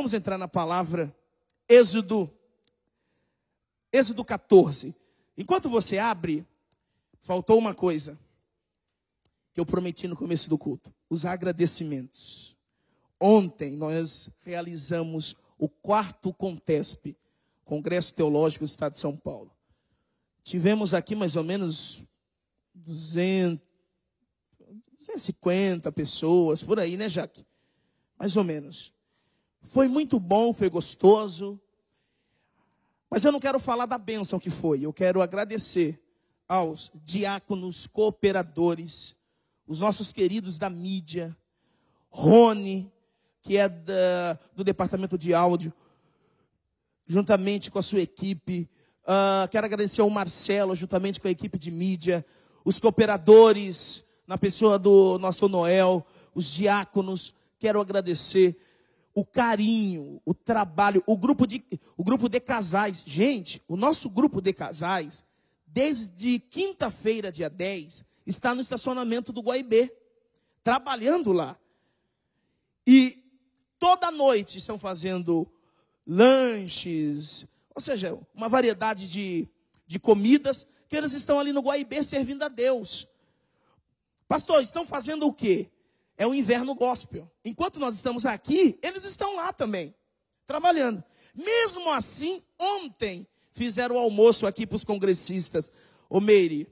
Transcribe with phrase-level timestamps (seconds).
[0.00, 1.14] Vamos entrar na palavra
[1.68, 2.32] Êxodo,
[3.92, 4.94] Êxodo 14.
[5.36, 6.46] Enquanto você abre,
[7.20, 8.18] faltou uma coisa
[9.52, 12.56] que eu prometi no começo do culto: os agradecimentos.
[13.20, 17.14] Ontem nós realizamos o quarto Contesp,
[17.62, 19.54] Congresso Teológico do Estado de São Paulo.
[20.42, 22.02] Tivemos aqui mais ou menos
[22.74, 23.60] 200,
[24.96, 27.44] 250 pessoas, por aí, né, Jaque?
[28.18, 28.98] Mais ou menos.
[29.62, 31.60] Foi muito bom, foi gostoso.
[33.10, 36.00] Mas eu não quero falar da bênção que foi, eu quero agradecer
[36.48, 39.16] aos diáconos cooperadores,
[39.66, 41.36] os nossos queridos da mídia,
[42.08, 42.92] Rony,
[43.42, 45.72] que é da, do departamento de áudio,
[47.06, 48.68] juntamente com a sua equipe.
[49.02, 52.24] Uh, quero agradecer ao Marcelo, juntamente com a equipe de mídia,
[52.64, 57.34] os cooperadores, na pessoa do nosso Noel, os diáconos.
[57.58, 58.56] Quero agradecer
[59.14, 61.64] o carinho, o trabalho, o grupo de,
[61.96, 63.02] o grupo de casais.
[63.06, 65.24] Gente, o nosso grupo de casais,
[65.66, 69.92] desde quinta-feira, dia 10, está no estacionamento do Guaibê,
[70.62, 71.58] trabalhando lá.
[72.86, 73.22] E
[73.78, 75.50] toda noite estão fazendo
[76.06, 79.48] lanches, ou seja, uma variedade de,
[79.86, 83.06] de comidas que eles estão ali no Guaibê servindo a Deus.
[84.26, 85.70] Pastor, estão fazendo o quê?
[86.20, 87.32] É o inverno gospel.
[87.42, 89.94] Enquanto nós estamos aqui, eles estão lá também,
[90.46, 91.02] trabalhando.
[91.34, 95.72] Mesmo assim, ontem fizeram o almoço aqui para os congressistas.
[96.10, 96.68] Ô Meire,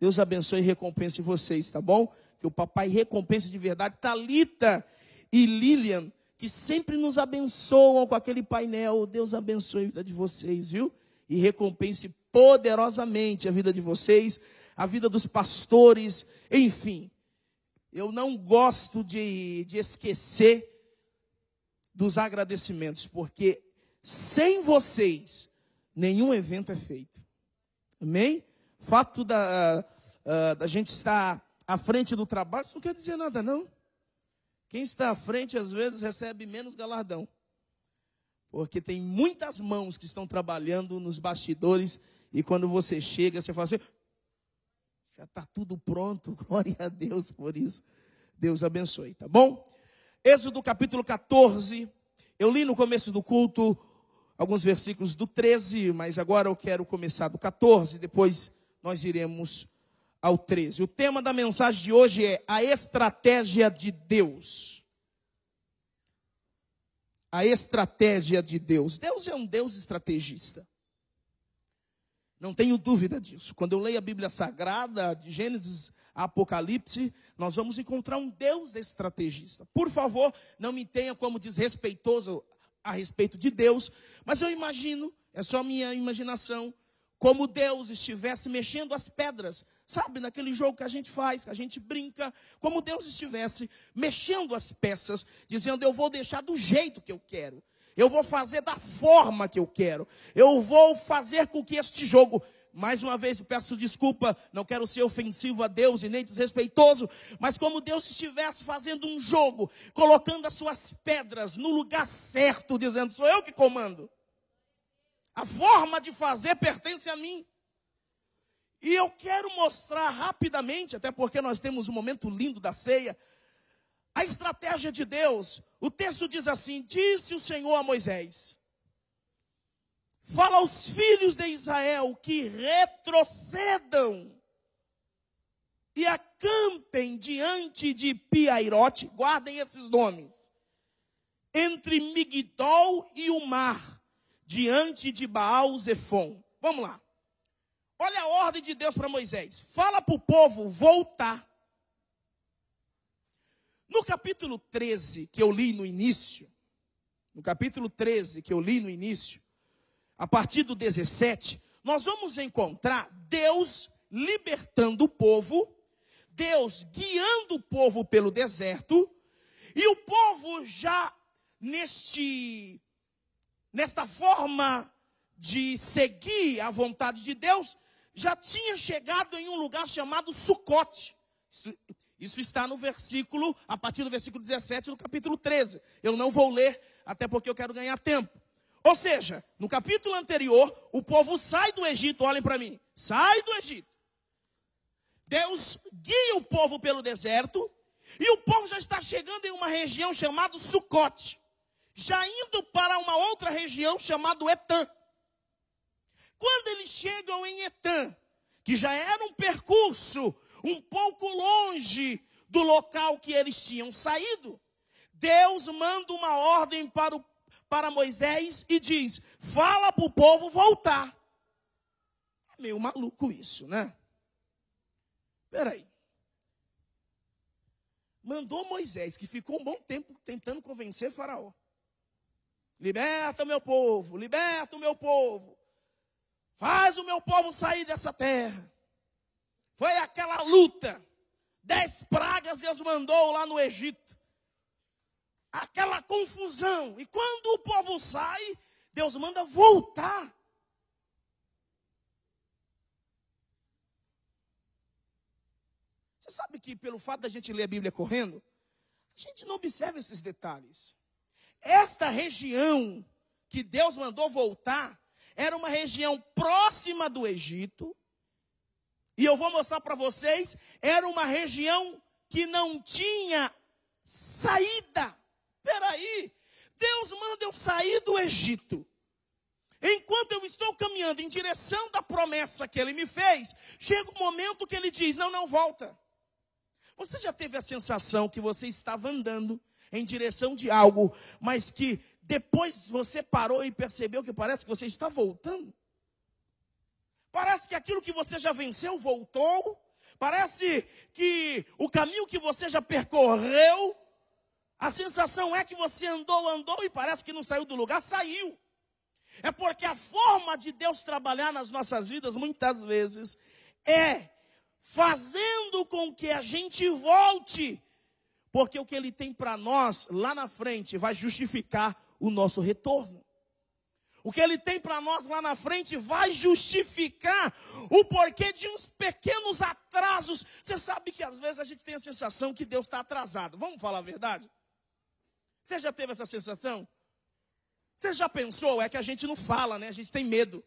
[0.00, 2.10] Deus abençoe e recompense vocês, tá bom?
[2.38, 3.98] Que o papai recompense de verdade.
[4.00, 4.82] Talita
[5.30, 9.04] e Lilian, que sempre nos abençoam com aquele painel.
[9.04, 10.90] Deus abençoe a vida de vocês, viu?
[11.28, 14.40] E recompense poderosamente a vida de vocês,
[14.74, 17.10] a vida dos pastores, enfim.
[17.94, 20.68] Eu não gosto de, de esquecer
[21.94, 23.62] dos agradecimentos, porque
[24.02, 25.48] sem vocês,
[25.94, 27.24] nenhum evento é feito.
[28.02, 28.44] Amém?
[28.80, 29.84] Fato da,
[30.24, 33.70] uh, da gente estar à frente do trabalho, isso não quer dizer nada, não.
[34.68, 37.28] Quem está à frente, às vezes, recebe menos galardão.
[38.50, 42.00] Porque tem muitas mãos que estão trabalhando nos bastidores,
[42.32, 43.78] e quando você chega, você fala assim:
[45.16, 47.82] já está tudo pronto, glória a Deus por isso.
[48.36, 49.72] Deus abençoe, tá bom?
[50.24, 51.88] Êxodo capítulo 14.
[52.36, 53.78] Eu li no começo do culto
[54.36, 58.50] alguns versículos do 13, mas agora eu quero começar do 14, depois
[58.82, 59.68] nós iremos
[60.20, 60.82] ao 13.
[60.82, 64.84] O tema da mensagem de hoje é a estratégia de Deus.
[67.30, 68.98] A estratégia de Deus.
[68.98, 70.66] Deus é um Deus estrategista.
[72.44, 73.54] Não tenho dúvida disso.
[73.54, 78.74] Quando eu leio a Bíblia Sagrada, de Gênesis a Apocalipse, nós vamos encontrar um Deus
[78.74, 79.64] estrategista.
[79.72, 82.44] Por favor, não me tenha como desrespeitoso
[82.82, 83.90] a respeito de Deus,
[84.26, 86.74] mas eu imagino, é só minha imaginação,
[87.18, 91.54] como Deus estivesse mexendo as pedras, sabe, naquele jogo que a gente faz, que a
[91.54, 92.30] gente brinca,
[92.60, 97.64] como Deus estivesse mexendo as peças, dizendo: Eu vou deixar do jeito que eu quero,
[97.96, 102.42] eu vou fazer da forma que eu quero, eu vou fazer com que este jogo.
[102.76, 107.56] Mais uma vez peço desculpa, não quero ser ofensivo a Deus e nem desrespeitoso, mas
[107.56, 113.28] como Deus estivesse fazendo um jogo, colocando as suas pedras no lugar certo, dizendo: sou
[113.28, 114.10] eu que comando.
[115.32, 117.46] A forma de fazer pertence a mim.
[118.82, 123.16] E eu quero mostrar rapidamente, até porque nós temos um momento lindo da ceia,
[124.14, 125.62] a estratégia de Deus.
[125.80, 128.58] O texto diz assim: Disse o Senhor a Moisés:
[130.22, 134.34] Fala aos filhos de Israel que retrocedam
[135.96, 140.50] e acampem diante de Piairote, guardem esses nomes,
[141.52, 144.02] entre Migdol e o mar
[144.46, 146.42] diante de Baal Zefon.
[146.60, 147.00] Vamos lá.
[147.98, 149.60] Olha a ordem de Deus para Moisés.
[149.72, 151.48] Fala para o povo voltar.
[153.94, 156.52] No capítulo 13, que eu li no início,
[157.32, 159.40] no capítulo 13, que eu li no início,
[160.18, 165.72] a partir do 17, nós vamos encontrar Deus libertando o povo,
[166.28, 169.08] Deus guiando o povo pelo deserto,
[169.76, 171.16] e o povo já
[171.60, 172.82] neste
[173.72, 174.92] nesta forma
[175.36, 177.76] de seguir a vontade de Deus,
[178.12, 181.16] já tinha chegado em um lugar chamado Sucote.
[182.18, 185.80] Isso, está no versículo, a partir do versículo 17 do capítulo 13.
[186.02, 188.30] Eu não vou ler, até porque eu quero ganhar tempo.
[188.84, 193.52] Ou seja, no capítulo anterior, o povo sai do Egito, olhem para mim, sai do
[193.54, 193.88] Egito.
[195.26, 197.70] Deus guia o povo pelo deserto,
[198.20, 201.40] e o povo já está chegando em uma região chamada Sucote.
[201.96, 204.86] já indo para uma outra região chamada Etã.
[206.36, 208.14] Quando eles chegam em Etã,
[208.64, 210.34] que já era um percurso
[210.64, 214.58] um pouco longe do local que eles tinham saído,
[215.12, 217.24] Deus manda uma ordem para, o,
[217.68, 221.14] para Moisés e diz: fala para o povo voltar.
[222.58, 223.94] É meio maluco isso, né?
[225.50, 225.86] Peraí.
[228.22, 231.52] Mandou Moisés, que ficou um bom tempo tentando convencer Faraó.
[232.80, 235.58] Liberta o meu povo, liberta o meu povo.
[236.54, 238.73] Faz o meu povo sair dessa terra.
[239.76, 241.04] Foi aquela luta.
[241.62, 244.16] Dez pragas Deus mandou lá no Egito.
[245.50, 246.98] Aquela confusão.
[246.98, 248.42] E quando o povo sai,
[248.92, 250.34] Deus manda voltar.
[256.20, 258.42] Você sabe que pelo fato da gente ler a Bíblia correndo,
[259.16, 260.96] a gente não observa esses detalhes.
[261.60, 263.04] Esta região
[263.48, 265.00] que Deus mandou voltar
[265.36, 267.96] era uma região próxima do Egito.
[269.16, 273.54] E eu vou mostrar para vocês, era uma região que não tinha
[274.04, 275.16] saída.
[275.62, 276.32] Peraí,
[276.76, 278.86] Deus manda eu sair do Egito.
[279.80, 284.66] Enquanto eu estou caminhando em direção da promessa que ele me fez, chega um momento
[284.66, 285.96] que ele diz: Não, não volta.
[286.96, 289.60] Você já teve a sensação que você estava andando
[289.92, 294.86] em direção de algo, mas que depois você parou e percebeu que parece que você
[294.86, 295.72] está voltando?
[297.34, 299.76] Parece que aquilo que você já venceu voltou.
[300.20, 303.96] Parece que o caminho que você já percorreu,
[304.78, 308.56] a sensação é que você andou, andou e parece que não saiu do lugar, saiu.
[309.42, 313.36] É porque a forma de Deus trabalhar nas nossas vidas, muitas vezes,
[313.84, 314.30] é
[314.80, 317.82] fazendo com que a gente volte,
[318.52, 323.23] porque o que Ele tem para nós lá na frente vai justificar o nosso retorno.
[324.26, 327.54] O que Ele tem para nós lá na frente vai justificar
[327.90, 330.42] o porquê de uns pequenos atrasos.
[330.62, 333.58] Você sabe que às vezes a gente tem a sensação que Deus está atrasado.
[333.58, 334.50] Vamos falar a verdade?
[335.62, 336.88] Você já teve essa sensação?
[337.94, 338.80] Você já pensou?
[338.80, 339.88] É que a gente não fala, né?
[339.88, 340.64] A gente tem medo.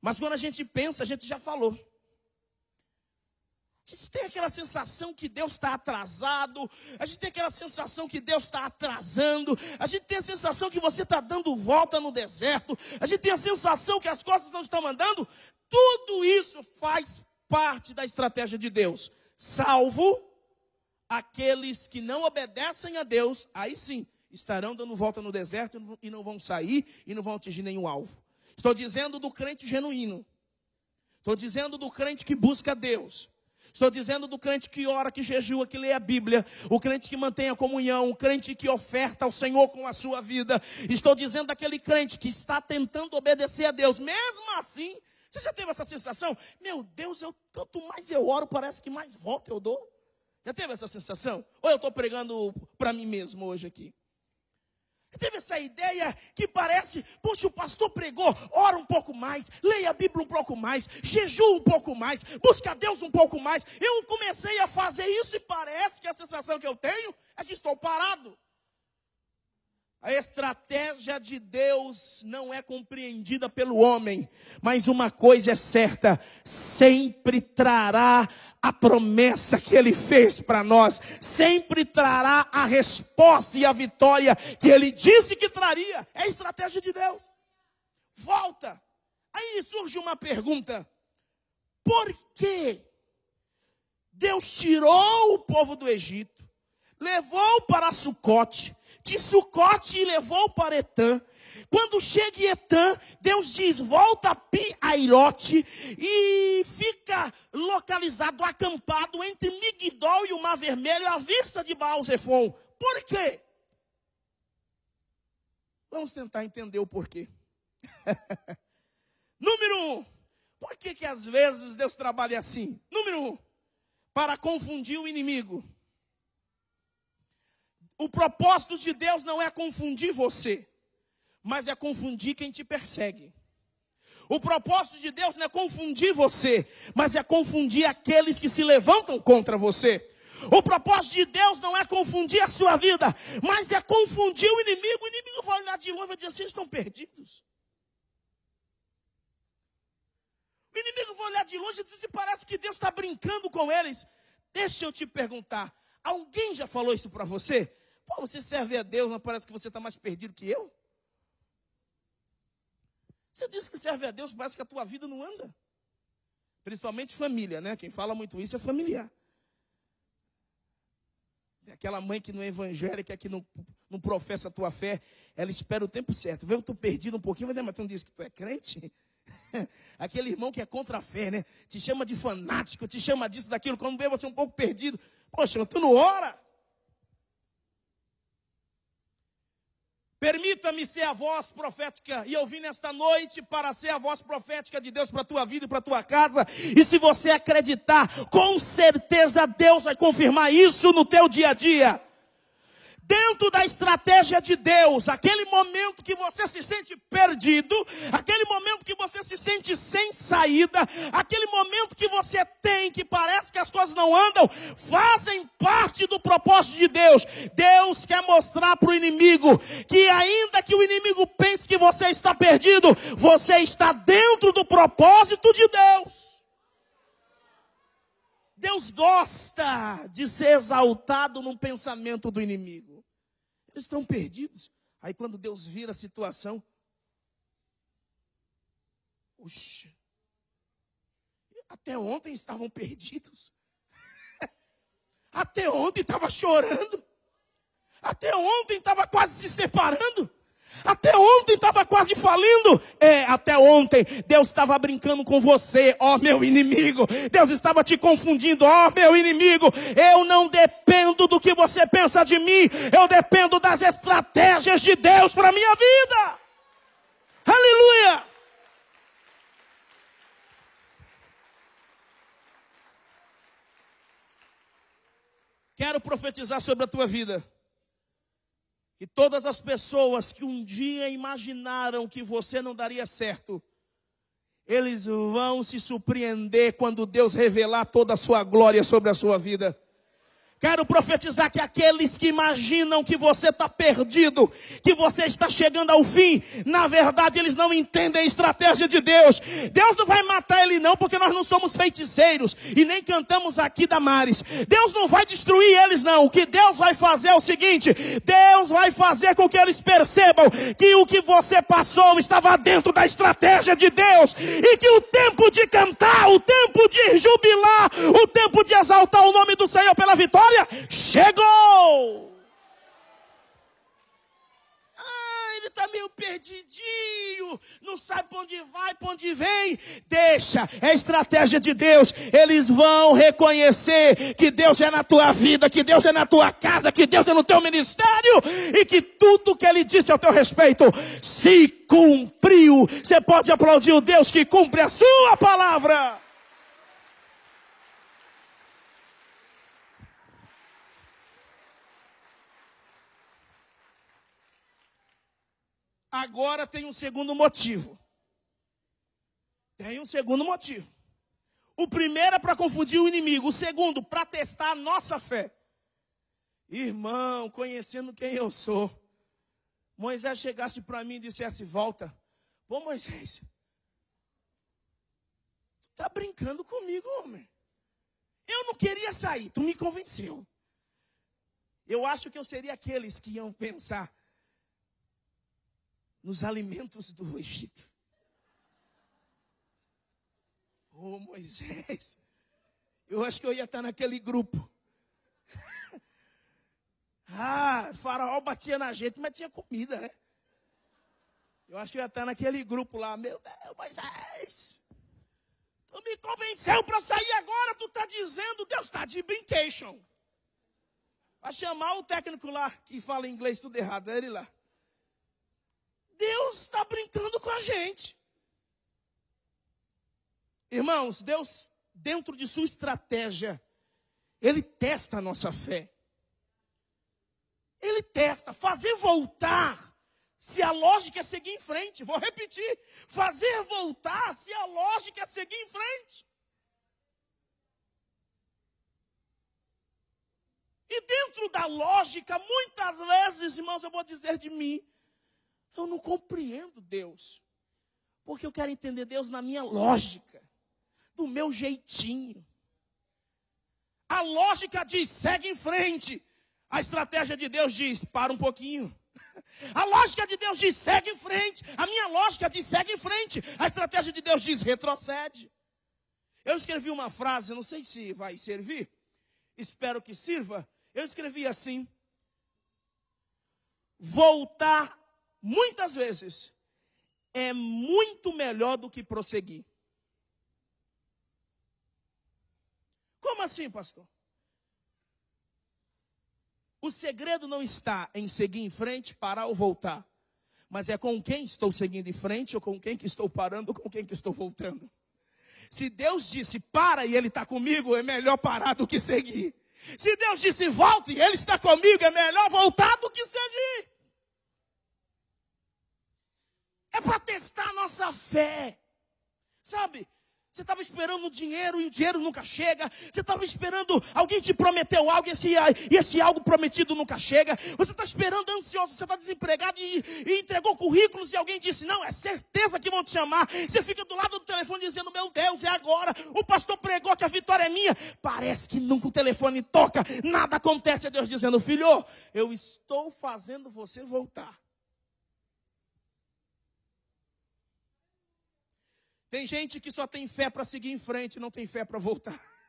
[0.00, 1.76] Mas quando a gente pensa, a gente já falou.
[3.86, 8.20] A gente tem aquela sensação que Deus está atrasado, a gente tem aquela sensação que
[8.20, 12.78] Deus está atrasando, a gente tem a sensação que você está dando volta no deserto,
[13.00, 15.26] a gente tem a sensação que as coisas não estão andando.
[15.68, 20.22] Tudo isso faz parte da estratégia de Deus, salvo
[21.08, 26.22] aqueles que não obedecem a Deus, aí sim estarão dando volta no deserto e não
[26.22, 28.22] vão sair e não vão atingir nenhum alvo.
[28.56, 30.24] Estou dizendo do crente genuíno.
[31.18, 33.28] Estou dizendo do crente que busca Deus.
[33.72, 37.16] Estou dizendo do crente que ora, que jejua, que lê a Bíblia, o crente que
[37.16, 40.60] mantém a comunhão, o crente que oferta ao Senhor com a sua vida.
[40.90, 44.94] Estou dizendo daquele crente que está tentando obedecer a Deus, mesmo assim.
[45.30, 46.36] Você já teve essa sensação?
[46.60, 49.80] Meu Deus, eu, quanto mais eu oro, parece que mais volta eu dou.
[50.44, 51.42] Já teve essa sensação?
[51.62, 53.94] Ou eu estou pregando para mim mesmo hoje aqui?
[55.18, 59.92] Teve essa ideia que parece, poxa, o pastor pregou, ora um pouco mais, leia a
[59.92, 63.66] Bíblia um pouco mais, jejua um pouco mais, busca Deus um pouco mais.
[63.80, 67.52] Eu comecei a fazer isso e parece que a sensação que eu tenho é que
[67.52, 68.36] estou parado.
[70.02, 74.28] A estratégia de Deus não é compreendida pelo homem,
[74.60, 78.26] mas uma coisa é certa: sempre trará
[78.60, 84.68] a promessa que ele fez para nós, sempre trará a resposta e a vitória que
[84.68, 86.04] ele disse que traria.
[86.14, 87.22] É a estratégia de Deus.
[88.16, 88.82] Volta.
[89.32, 90.84] Aí surge uma pergunta:
[91.84, 92.84] por que
[94.10, 96.44] Deus tirou o povo do Egito,
[96.98, 98.76] levou para Sucote?
[99.02, 101.20] De Sucote e levou para Etã.
[101.68, 105.64] Quando chega em Etã, Deus diz: volta a Pi Airote
[105.98, 112.50] e fica localizado, acampado entre Migdol e o Mar Vermelho, à vista de Baal Zephon.
[112.78, 113.40] Por quê?
[115.90, 117.28] Vamos tentar entender o porquê.
[119.38, 120.06] Número um,
[120.58, 122.80] por que, que às vezes Deus trabalha assim?
[122.90, 123.38] Número um,
[124.14, 125.64] para confundir o inimigo.
[128.02, 130.68] O propósito de Deus não é confundir você,
[131.40, 133.32] mas é confundir quem te persegue.
[134.28, 136.66] O propósito de Deus não é confundir você,
[136.96, 140.04] mas é confundir aqueles que se levantam contra você.
[140.50, 143.06] O propósito de Deus não é confundir a sua vida,
[143.40, 145.04] mas é confundir o inimigo.
[145.04, 147.44] O inimigo vai olhar de longe e vai dizer assim: estão perdidos.
[150.74, 153.70] O inimigo vai olhar de longe e dizer assim: parece que Deus está brincando com
[153.70, 154.04] eles.
[154.52, 157.72] Deixa eu te perguntar: alguém já falou isso para você?
[158.06, 160.72] Pô, você serve a Deus, mas parece que você está mais perdido que eu?
[163.32, 165.54] Você diz que serve a Deus, parece que a tua vida não anda.
[166.62, 167.76] Principalmente família, né?
[167.76, 169.10] Quem fala muito isso é familiar.
[171.70, 173.44] Aquela mãe que não é evangélica, que não,
[173.88, 175.00] não professa a tua fé,
[175.34, 176.46] ela espera o tempo certo.
[176.46, 178.92] Vê, eu estou perdido um pouquinho, mas tu não diz que tu é crente?
[179.98, 181.44] Aquele irmão que é contra a fé, né?
[181.68, 183.78] Te chama de fanático, te chama disso, daquilo.
[183.78, 184.98] Quando vê você um pouco perdido,
[185.30, 186.38] poxa, tu não ora?
[190.22, 194.80] Permita-me ser a voz profética, e eu vim nesta noite para ser a voz profética
[194.80, 196.46] de Deus para a tua vida e para a tua casa.
[196.76, 202.00] E se você acreditar, com certeza Deus vai confirmar isso no teu dia a dia
[203.02, 207.74] dentro da estratégia de Deus, aquele momento que você se sente perdido,
[208.12, 210.80] aquele momento que você se sente sem saída,
[211.12, 216.20] aquele momento que você tem que parece que as coisas não andam, fazem parte do
[216.20, 217.24] propósito de Deus.
[217.54, 222.34] Deus quer mostrar para o inimigo que, ainda que o inimigo pense que você está
[222.34, 226.32] perdido, você está dentro do propósito de Deus.
[228.62, 232.91] Deus gosta de ser exaltado num pensamento do inimigo.
[233.72, 234.70] Eles estão perdidos.
[235.00, 236.62] Aí quando Deus vira a situação,
[239.42, 239.92] Puxa,
[241.68, 243.52] até ontem estavam perdidos.
[245.32, 247.04] Até ontem estava chorando.
[248.00, 250.32] Até ontem estava quase se separando.
[250.84, 252.80] Até ontem estava quase falindo.
[252.98, 257.06] É, até ontem Deus estava brincando com você, ó meu inimigo.
[257.30, 259.72] Deus estava te confundindo, ó meu inimigo.
[259.96, 262.68] Eu não dependo do que você pensa de mim.
[262.92, 266.38] Eu dependo das estratégias de Deus para minha vida.
[267.46, 268.24] Aleluia!
[275.76, 277.42] Quero profetizar sobre a tua vida.
[279.02, 283.60] E todas as pessoas que um dia imaginaram que você não daria certo,
[284.64, 289.76] eles vão se surpreender quando Deus revelar toda a sua glória sobre a sua vida.
[290.62, 294.48] Quero profetizar que aqueles que imaginam que você está perdido,
[294.80, 299.40] que você está chegando ao fim, na verdade eles não entendem a estratégia de Deus.
[299.72, 303.88] Deus não vai matar ele não, porque nós não somos feiticeiros e nem cantamos aqui
[303.88, 304.40] da Mares.
[304.68, 306.26] Deus não vai destruir eles não.
[306.26, 307.92] O que Deus vai fazer é o seguinte:
[308.24, 313.04] Deus vai fazer com que eles percebam que o que você passou estava dentro da
[313.04, 317.90] estratégia de Deus e que o tempo de cantar, o tempo de jubilar,
[318.22, 320.51] o tempo de exaltar o nome do Senhor pela vitória
[320.88, 322.32] chegou.
[324.96, 329.78] Ah, ele está meio perdidinho, não sabe para onde vai, para onde vem.
[330.08, 332.12] Deixa, é estratégia de Deus.
[332.32, 336.92] Eles vão reconhecer que Deus é na tua vida, que Deus é na tua casa,
[336.92, 338.42] que Deus é no teu ministério
[338.74, 340.84] e que tudo que ele disse ao teu respeito
[341.20, 342.86] se cumpriu.
[342.86, 346.21] Você pode aplaudir o Deus que cumpre a sua palavra.
[356.12, 357.98] Agora tem um segundo motivo.
[359.78, 360.86] Tem um segundo motivo.
[361.74, 363.48] O primeiro é para confundir o inimigo.
[363.48, 365.50] O segundo, para testar a nossa fé.
[366.68, 368.90] Irmão, conhecendo quem eu sou.
[369.96, 372.14] Moisés chegasse para mim e dissesse: Volta.
[372.68, 373.42] Pô, Moisés,
[375.80, 377.48] tu está brincando comigo, homem.
[378.46, 380.46] Eu não queria sair, tu me convenceu.
[381.86, 384.12] Eu acho que eu seria aqueles que iam pensar:
[386.22, 387.90] nos alimentos do Egito.
[390.92, 392.16] Oh, Moisés,
[393.08, 394.70] eu acho que eu ia estar naquele grupo.
[397.28, 400.10] ah, faraó batia na gente, mas tinha comida, né?
[401.66, 403.16] Eu acho que eu ia estar naquele grupo lá.
[403.16, 404.82] Meu Deus, Moisés,
[405.86, 409.98] tu me convenceu para sair agora, tu está dizendo, Deus está de brincation.
[411.40, 414.46] Vai chamar o técnico lá que fala inglês tudo errado, é ele lá.
[416.22, 418.16] Deus está brincando com a gente.
[420.70, 423.60] Irmãos, Deus, dentro de sua estratégia,
[424.40, 425.92] Ele testa a nossa fé.
[427.80, 429.76] Ele testa, fazer voltar,
[430.38, 432.04] se a lógica é seguir em frente.
[432.04, 436.24] Vou repetir: fazer voltar, se a lógica é seguir em frente.
[440.88, 444.80] E dentro da lógica, muitas vezes, irmãos, eu vou dizer de mim,
[445.80, 447.42] eu não compreendo Deus.
[448.24, 450.42] Porque eu quero entender Deus na minha lógica,
[451.14, 452.46] do meu jeitinho.
[454.08, 456.24] A lógica diz: segue em frente.
[456.70, 458.94] A estratégia de Deus diz: para um pouquinho.
[459.74, 461.62] A lógica de Deus diz: segue em frente.
[461.76, 463.42] A minha lógica diz: segue em frente.
[463.58, 465.50] A estratégia de Deus diz: retrocede.
[466.44, 468.90] Eu escrevi uma frase, não sei se vai servir,
[469.56, 470.68] espero que sirva.
[470.92, 471.88] Eu escrevi assim:
[473.98, 475.01] voltar
[475.42, 476.54] muitas vezes
[477.34, 479.64] é muito melhor do que prosseguir.
[483.20, 484.06] Como assim, pastor?
[486.80, 490.06] O segredo não está em seguir em frente, parar ou voltar.
[490.68, 493.74] Mas é com quem estou seguindo em frente, ou com quem que estou parando, ou
[493.74, 494.90] com quem que estou voltando.
[495.70, 499.54] Se Deus disse para e Ele está comigo, é melhor parar do que seguir.
[499.72, 503.71] Se Deus disse volta e Ele está comigo, é melhor voltar do que seguir.
[507.42, 508.78] Testar a nossa fé.
[509.60, 510.06] Sabe?
[510.52, 512.88] Você estava esperando dinheiro e o dinheiro nunca chega.
[513.10, 515.48] Você estava esperando alguém te prometeu algo e esse,
[515.90, 517.58] e esse algo prometido nunca chega.
[517.76, 522.04] Você está esperando ansioso, você está desempregado e, e, entregou currículos e alguém disse: Não,
[522.04, 523.44] é certeza que vão te chamar.
[523.50, 526.12] Você fica do lado do telefone dizendo: Meu Deus, é agora.
[526.32, 527.94] O pastor pregou que a vitória é minha.
[528.20, 531.08] Parece que nunca o telefone toca, nada acontece.
[531.08, 534.62] É Deus dizendo: Filho, eu estou fazendo você voltar.
[539.32, 542.38] Tem gente que só tem fé para seguir em frente, não tem fé para voltar.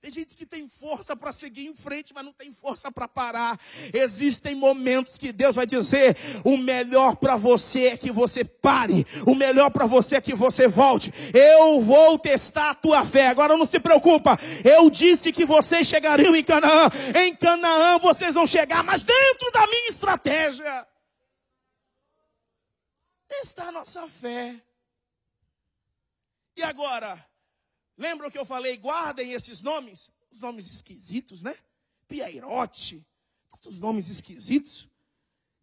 [0.00, 3.60] Tem gente que tem força para seguir em frente, mas não tem força para parar.
[3.92, 9.34] Existem momentos que Deus vai dizer: o melhor para você é que você pare, o
[9.34, 11.12] melhor para você é que você volte.
[11.32, 13.28] Eu vou testar a tua fé.
[13.28, 14.36] Agora não se preocupa.
[14.64, 16.88] Eu disse que vocês chegariam em Canaã.
[17.14, 20.86] Em Canaã vocês vão chegar, mas dentro da minha estratégia
[23.26, 24.60] testar a nossa fé.
[26.56, 27.28] E agora,
[27.96, 30.10] lembram que eu falei, guardem esses nomes?
[30.30, 31.56] Os nomes esquisitos, né?
[32.08, 33.04] Piairote,
[33.50, 34.88] tantos nomes esquisitos.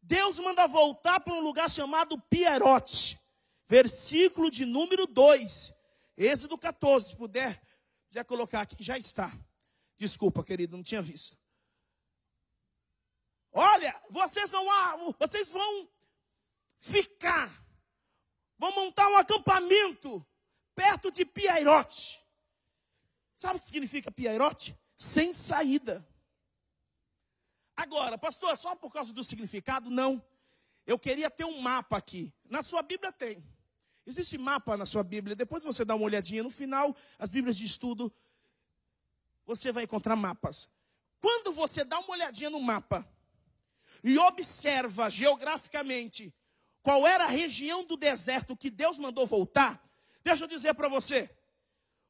[0.02, 3.20] Deus manda voltar para um lugar chamado Pierote,
[3.66, 5.74] versículo de número 2,
[6.18, 7.62] Êxodo 14, se puder,
[8.10, 9.32] já colocar aqui, já está.
[9.98, 11.38] Desculpa, querido, não tinha visto.
[13.52, 15.90] Olha, vocês vão, vocês vão
[16.84, 17.50] ficar.
[18.58, 20.26] Vão montar um acampamento
[20.76, 22.22] perto de Piairote.
[23.34, 24.78] Sabe o que significa Piairote?
[24.98, 26.06] Sem saída.
[27.76, 29.90] Agora, pastor, só por causa do significado?
[29.90, 30.24] Não.
[30.86, 32.34] Eu queria ter um mapa aqui.
[32.50, 33.42] Na sua Bíblia tem.
[34.06, 35.38] Existe mapa na sua Bíblia.
[35.38, 36.44] Depois você dá uma olhadinha.
[36.44, 38.14] No final, as Bíblias de estudo,
[39.46, 40.70] você vai encontrar mapas.
[41.20, 43.08] Quando você dá uma olhadinha no mapa
[44.04, 46.34] e observa geograficamente
[46.84, 49.82] qual era a região do deserto que Deus mandou voltar,
[50.22, 51.34] deixa eu dizer para você: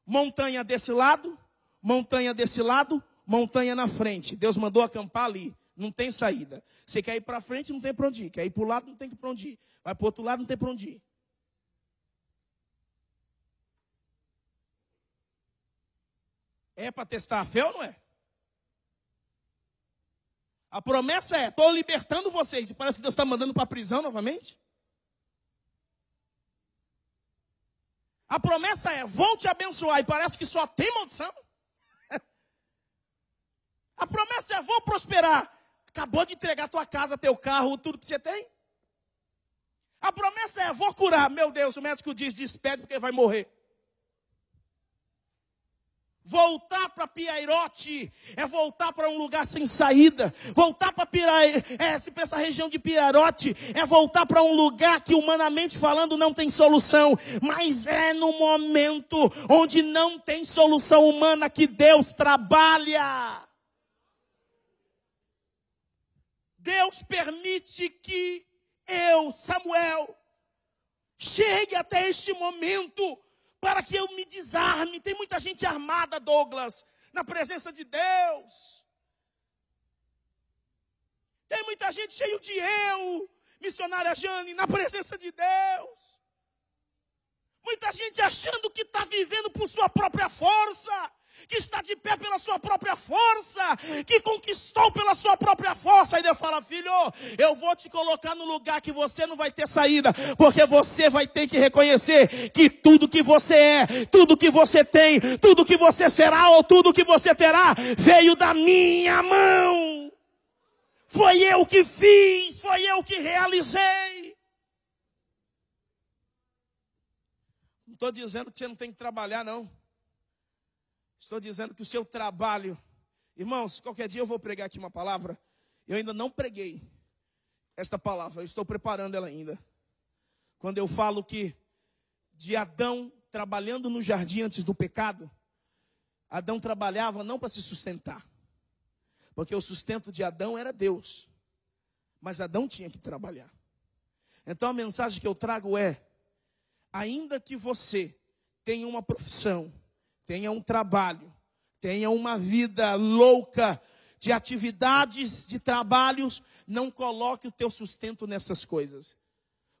[0.04, 1.38] montanha desse lado,
[1.80, 4.34] montanha desse lado, montanha na frente.
[4.34, 6.62] Deus mandou acampar ali, não tem saída.
[6.84, 8.30] Você quer ir para frente, não tem para onde ir.
[8.30, 9.58] Quer ir para o lado, não tem para onde ir.
[9.84, 11.02] Vai para o outro lado, não tem para onde ir.
[16.74, 17.96] É para testar a fé ou não é?
[20.68, 22.68] A promessa é: estou libertando vocês.
[22.70, 24.58] E parece que Deus está mandando para a prisão novamente.
[28.28, 31.32] A promessa é: vou te abençoar, e parece que só tem maldição.
[33.96, 35.50] A promessa é: vou prosperar.
[35.88, 38.48] Acabou de entregar tua casa, teu carro, tudo que você tem.
[40.00, 41.30] A promessa é: vou curar.
[41.30, 43.48] Meu Deus, o médico diz: despede porque vai morrer.
[46.26, 50.32] Voltar para Piairote é voltar para um lugar sem saída.
[50.54, 51.06] Voltar para
[51.46, 51.62] é,
[52.16, 57.14] essa região de Piairote é voltar para um lugar que humanamente falando não tem solução,
[57.42, 59.18] mas é no momento
[59.50, 63.46] onde não tem solução humana que Deus trabalha.
[66.56, 68.46] Deus permite que
[68.88, 70.16] eu, Samuel,
[71.18, 73.23] chegue até este momento
[73.64, 75.00] para que eu me desarme.
[75.00, 78.84] Tem muita gente armada, Douglas, na presença de Deus.
[81.48, 86.00] Tem muita gente cheio de eu, missionária Jane, na presença de Deus.
[87.64, 90.96] Muita gente achando que está vivendo por sua própria força
[91.48, 96.18] que está de pé pela sua própria força, que conquistou pela sua própria força.
[96.18, 96.90] E Deus fala: Filho,
[97.38, 101.26] eu vou te colocar no lugar que você não vai ter saída, porque você vai
[101.26, 106.08] ter que reconhecer que tudo que você é, tudo que você tem, tudo que você
[106.08, 110.12] será ou tudo que você terá, veio da minha mão.
[111.08, 114.36] Foi eu que fiz, foi eu que realizei.
[117.86, 119.70] Não estou dizendo que você não tem que trabalhar, não.
[121.24, 122.78] Estou dizendo que o seu trabalho
[123.36, 125.36] Irmãos, qualquer dia eu vou pregar aqui uma palavra.
[125.88, 126.80] Eu ainda não preguei
[127.76, 129.58] esta palavra, eu estou preparando ela ainda.
[130.58, 131.56] Quando eu falo que
[132.32, 135.28] de Adão trabalhando no jardim antes do pecado,
[136.30, 138.24] Adão trabalhava não para se sustentar,
[139.34, 141.28] porque o sustento de Adão era Deus,
[142.20, 143.52] mas Adão tinha que trabalhar.
[144.46, 146.06] Então a mensagem que eu trago é:
[146.92, 148.16] ainda que você
[148.62, 149.72] tenha uma profissão,
[150.26, 151.32] tenha um trabalho,
[151.80, 153.80] tenha uma vida louca
[154.18, 159.18] de atividades, de trabalhos, não coloque o teu sustento nessas coisas.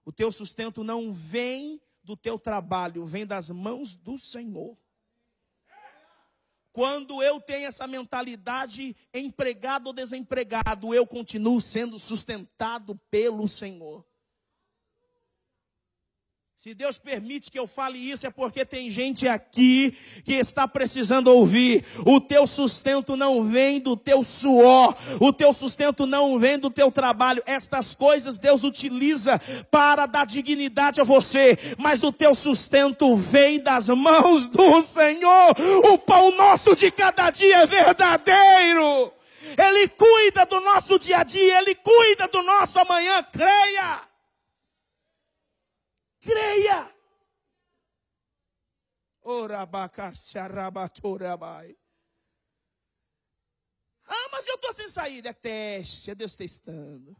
[0.04, 4.76] O teu sustento não vem do teu trabalho, vem das mãos do Senhor.
[6.72, 14.04] Quando eu tenho essa mentalidade, empregado ou desempregado, eu continuo sendo sustentado pelo Senhor.
[16.64, 21.28] Se Deus permite que eu fale isso, é porque tem gente aqui que está precisando
[21.28, 21.84] ouvir.
[22.06, 26.90] O teu sustento não vem do teu suor, o teu sustento não vem do teu
[26.90, 27.42] trabalho.
[27.44, 29.38] Estas coisas Deus utiliza
[29.70, 35.54] para dar dignidade a você, mas o teu sustento vem das mãos do Senhor.
[35.92, 39.12] O pão nosso de cada dia é verdadeiro.
[39.58, 43.22] Ele cuida do nosso dia a dia, ele cuida do nosso amanhã.
[43.30, 44.13] Creia.
[46.24, 46.90] Creia.
[54.06, 55.30] Ah, mas eu estou sem saída.
[55.30, 57.16] É teste, é Deus testando.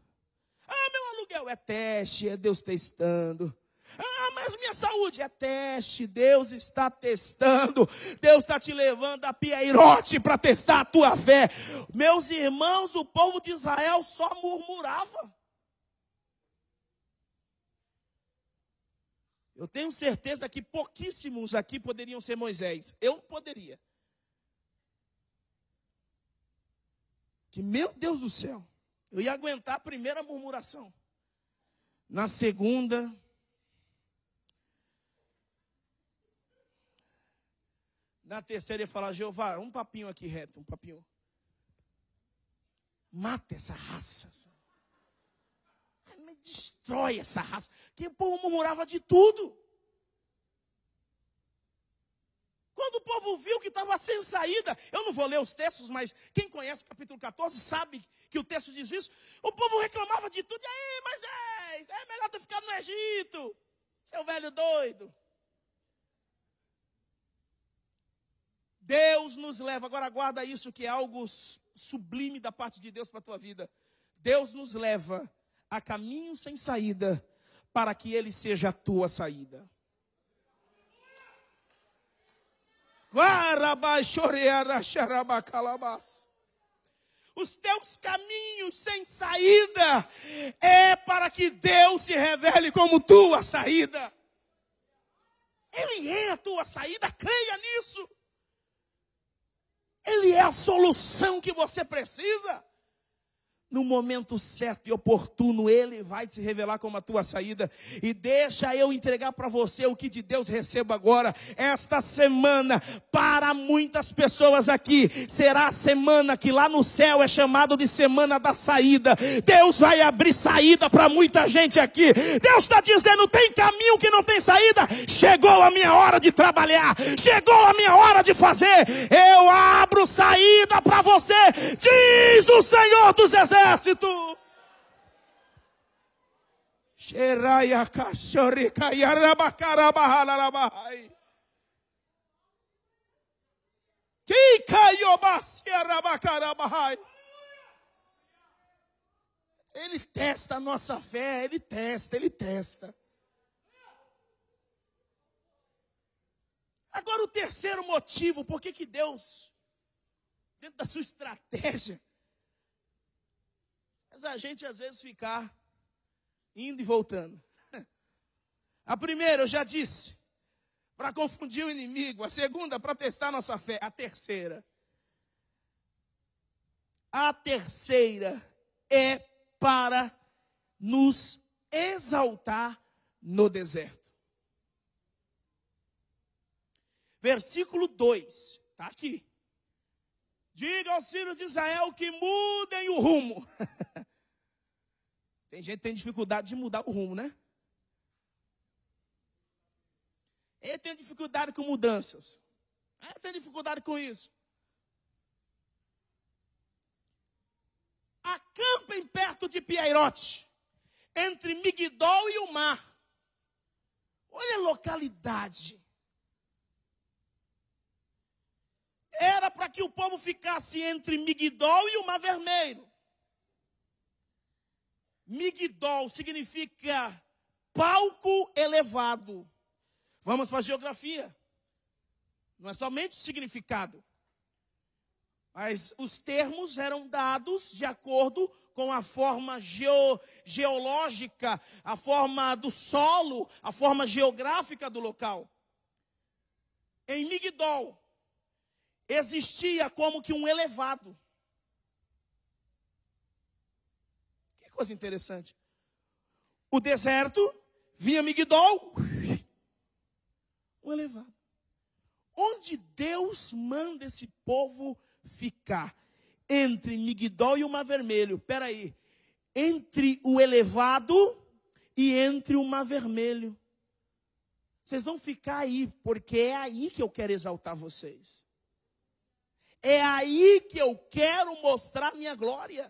[0.67, 3.55] Ah, meu aluguel é teste, é Deus testando.
[3.99, 7.87] Ah, mas minha saúde é teste, Deus está testando,
[8.19, 11.49] Deus está te levando a piairote para testar a tua fé.
[11.93, 15.33] Meus irmãos, o povo de Israel só murmurava.
[19.55, 22.93] Eu tenho certeza que pouquíssimos aqui poderiam ser Moisés.
[22.99, 23.79] Eu poderia.
[27.49, 28.67] Que meu Deus do céu,
[29.09, 30.93] eu ia aguentar a primeira murmuração.
[32.09, 33.17] Na segunda,
[38.25, 41.03] na terceira ia falar, Jeová, um papinho aqui reto, um papinho.
[43.09, 44.29] Mata essa raça
[46.45, 47.69] destrói essa raça.
[47.95, 49.57] Que o povo murmurava de tudo.
[52.73, 56.13] Quando o povo viu que estava sem saída, eu não vou ler os textos, mas
[56.33, 59.09] quem conhece o capítulo 14 sabe que o texto diz isso.
[59.41, 60.61] O povo reclamava de tudo.
[60.61, 63.55] E aí, Moisés, é melhor ter ficado no Egito,
[64.05, 65.13] seu velho doido.
[68.81, 71.25] Deus nos leva, agora guarda isso que é algo
[71.73, 73.69] sublime da parte de Deus para a tua vida.
[74.17, 75.27] Deus nos leva
[75.75, 77.23] a caminho sem saída,
[77.73, 79.69] para que ele seja a tua saída.
[87.35, 90.09] Os teus caminhos sem saída
[90.61, 94.13] é para que Deus se revele como tua saída.
[95.71, 98.09] Ele é a tua saída, creia nisso.
[100.05, 102.63] Ele é a solução que você precisa
[103.75, 107.69] no momento certo e oportuno, Ele vai se revelar como a tua saída.
[108.01, 111.35] E deixa eu entregar para você o que de Deus recebo agora.
[111.57, 117.75] Esta semana, para muitas pessoas aqui, será a semana que lá no céu é chamado
[117.75, 119.13] de semana da saída.
[119.43, 122.13] Deus vai abrir saída para muita gente aqui.
[122.41, 124.87] Deus está dizendo: tem caminho que não tem saída.
[125.05, 126.95] Chegou a minha hora de trabalhar.
[127.19, 128.87] Chegou a minha hora de fazer.
[129.11, 131.33] Eu abro saída para você,
[131.77, 134.55] diz o Senhor dos Exércitos exércitos.
[149.73, 152.95] Ele testa a nossa fé, ele testa, ele testa.
[156.91, 159.51] Agora o terceiro motivo, por que Deus,
[160.61, 162.01] dentro da sua estratégia,
[164.15, 165.53] mas a gente às vezes ficar
[166.55, 167.41] indo e voltando.
[168.85, 170.17] A primeira, eu já disse,
[170.95, 172.23] para confundir o inimigo.
[172.23, 173.77] A segunda, para testar nossa fé.
[173.81, 174.65] A terceira.
[177.11, 178.41] A terceira
[178.89, 179.19] é
[179.59, 180.17] para
[180.79, 182.81] nos exaltar
[183.21, 184.09] no deserto.
[187.21, 189.27] Versículo 2, está aqui.
[190.55, 193.47] Diga aos filhos de Israel que mudem o rumo.
[195.51, 197.35] tem gente que tem dificuldade de mudar o rumo, né?
[200.61, 202.39] Ele tem dificuldade com mudanças.
[203.01, 204.33] Ele tem dificuldade com isso.
[208.25, 210.49] acampem perto de Piairote,
[211.15, 212.97] entre Migdol e o mar.
[214.31, 215.81] Olha a localidade.
[219.19, 222.89] Era para que o povo ficasse entre Migdol e o Mar Vermelho.
[225.25, 227.23] Migdol significa
[227.73, 229.49] palco elevado.
[230.21, 231.35] Vamos para a geografia.
[232.57, 234.03] Não é somente significado.
[235.53, 242.69] Mas os termos eram dados de acordo com a forma geo, geológica, a forma do
[242.69, 245.49] solo, a forma geográfica do local.
[247.07, 247.97] Em Migdol,
[249.07, 251.17] existia como que um elevado.
[254.57, 255.55] Que coisa interessante.
[256.71, 257.39] O deserto,
[257.97, 258.93] via Migdol,
[260.83, 261.33] um elevado.
[262.35, 265.95] Onde Deus manda esse povo ficar?
[266.47, 268.35] Entre Migdol e o Mar Vermelho.
[268.35, 268.95] Espera aí.
[269.55, 271.15] Entre o elevado
[271.95, 273.57] e entre o Mar Vermelho.
[274.83, 278.44] Vocês vão ficar aí, porque é aí que eu quero exaltar vocês.
[279.87, 282.83] É aí que eu quero mostrar minha glória.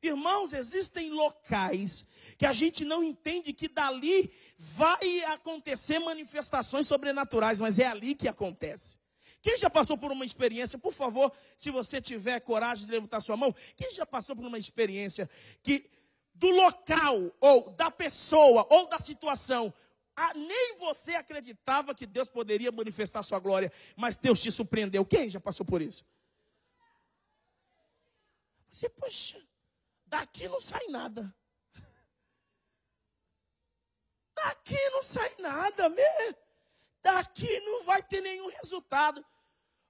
[0.00, 2.06] Irmãos, existem locais
[2.38, 8.28] que a gente não entende que dali vai acontecer manifestações sobrenaturais, mas é ali que
[8.28, 8.96] acontece.
[9.42, 13.36] Quem já passou por uma experiência, por favor, se você tiver coragem de levantar sua
[13.36, 15.28] mão, quem já passou por uma experiência
[15.64, 15.90] que
[16.32, 19.74] do local, ou da pessoa, ou da situação,
[20.36, 25.04] nem você acreditava que Deus poderia manifestar sua glória, mas Deus te surpreendeu.
[25.04, 26.04] Quem já passou por isso?
[28.68, 29.40] Você, poxa,
[30.06, 31.34] daqui não sai nada.
[34.34, 36.36] Daqui não sai nada, mesmo.
[37.02, 39.24] Daqui não vai ter nenhum resultado.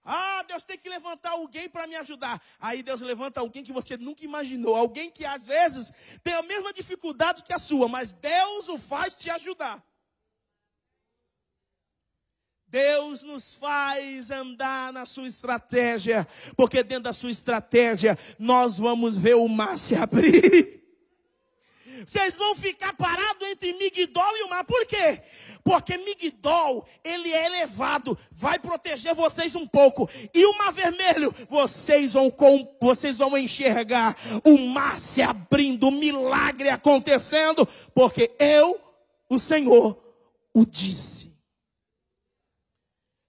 [0.05, 2.41] Ah, Deus tem que levantar alguém para me ajudar.
[2.61, 4.77] Aí Deus levanta alguém que você nunca imaginou.
[4.77, 9.17] Alguém que às vezes tem a mesma dificuldade que a sua, mas Deus o faz
[9.17, 9.85] te ajudar.
[12.69, 16.27] Deus nos faz andar na sua estratégia,
[16.57, 20.83] porque dentro da sua estratégia nós vamos ver o mar se abrir.
[22.05, 24.65] Vocês vão ficar parados entre Migdol e o mar.
[24.65, 25.21] Por quê?
[25.65, 30.09] Porque Migdol, ele é elevado, vai proteger vocês um pouco.
[30.35, 35.93] E o mar vermelho, vocês vão, com, vocês vão enxergar o mar se abrindo, o
[35.93, 38.79] milagre acontecendo, porque eu,
[39.29, 39.97] o Senhor,
[40.53, 41.36] o disse.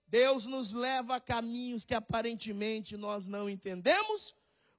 [0.08, 4.34] Deus nos leva a caminhos que aparentemente nós não entendemos,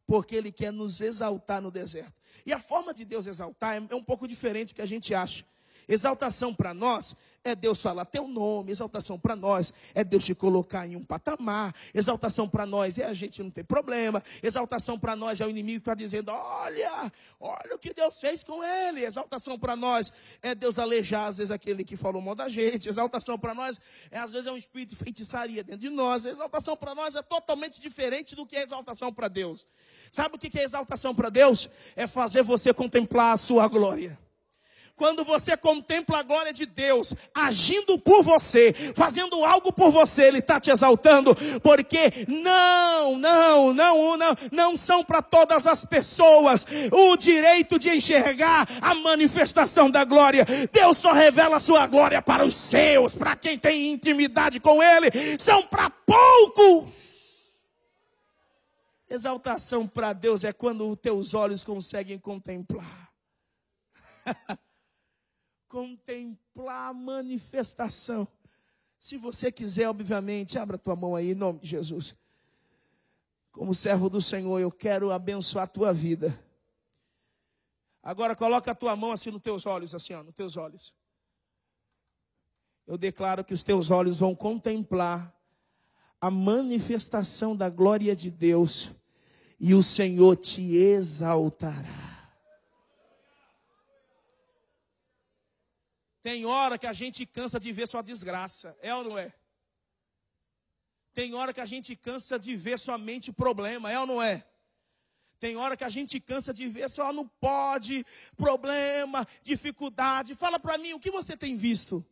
[0.06, 2.14] porque Ele quer nos exaltar no deserto.
[2.46, 5.44] E a forma de Deus exaltar é um pouco diferente do que a gente acha.
[5.88, 10.86] Exaltação para nós é Deus falar teu nome, exaltação para nós é Deus te colocar
[10.86, 15.40] em um patamar, exaltação para nós é a gente não ter problema, exaltação para nós
[15.40, 19.58] é o inimigo que está dizendo: olha, olha o que Deus fez com ele, exaltação
[19.58, 23.54] para nós é Deus alejar, às vezes, aquele que falou mal da gente, exaltação para
[23.54, 27.16] nós é às vezes é um espírito de feitiçaria dentro de nós, exaltação para nós
[27.16, 29.66] é totalmente diferente do que é exaltação para Deus.
[30.10, 31.68] Sabe o que é exaltação para Deus?
[31.96, 34.18] É fazer você contemplar a sua glória.
[34.98, 40.40] Quando você contempla a glória de Deus agindo por você, fazendo algo por você, Ele
[40.40, 47.16] está te exaltando, porque não, não, não, não, não são para todas as pessoas o
[47.16, 50.44] direito de enxergar a manifestação da glória.
[50.72, 55.10] Deus só revela a sua glória para os seus, para quem tem intimidade com Ele,
[55.38, 57.54] são para poucos.
[59.08, 63.12] Exaltação para Deus é quando os teus olhos conseguem contemplar.
[65.68, 68.26] contemplar a manifestação.
[68.98, 72.16] Se você quiser, obviamente, abra tua mão aí em nome de Jesus.
[73.52, 76.38] Como servo do Senhor, eu quero abençoar a tua vida.
[78.02, 80.94] Agora coloca a tua mão assim nos teus olhos, assim, ó, nos teus olhos.
[82.86, 85.34] Eu declaro que os teus olhos vão contemplar
[86.20, 88.90] a manifestação da glória de Deus
[89.60, 92.17] e o Senhor te exaltará.
[96.28, 99.32] Tem hora que a gente cansa de ver só desgraça, é ou não é?
[101.14, 104.46] Tem hora que a gente cansa de ver somente problema, é ou não é?
[105.40, 108.04] Tem hora que a gente cansa de ver só não pode,
[108.36, 110.34] problema, dificuldade.
[110.34, 112.04] Fala para mim, o que você tem visto?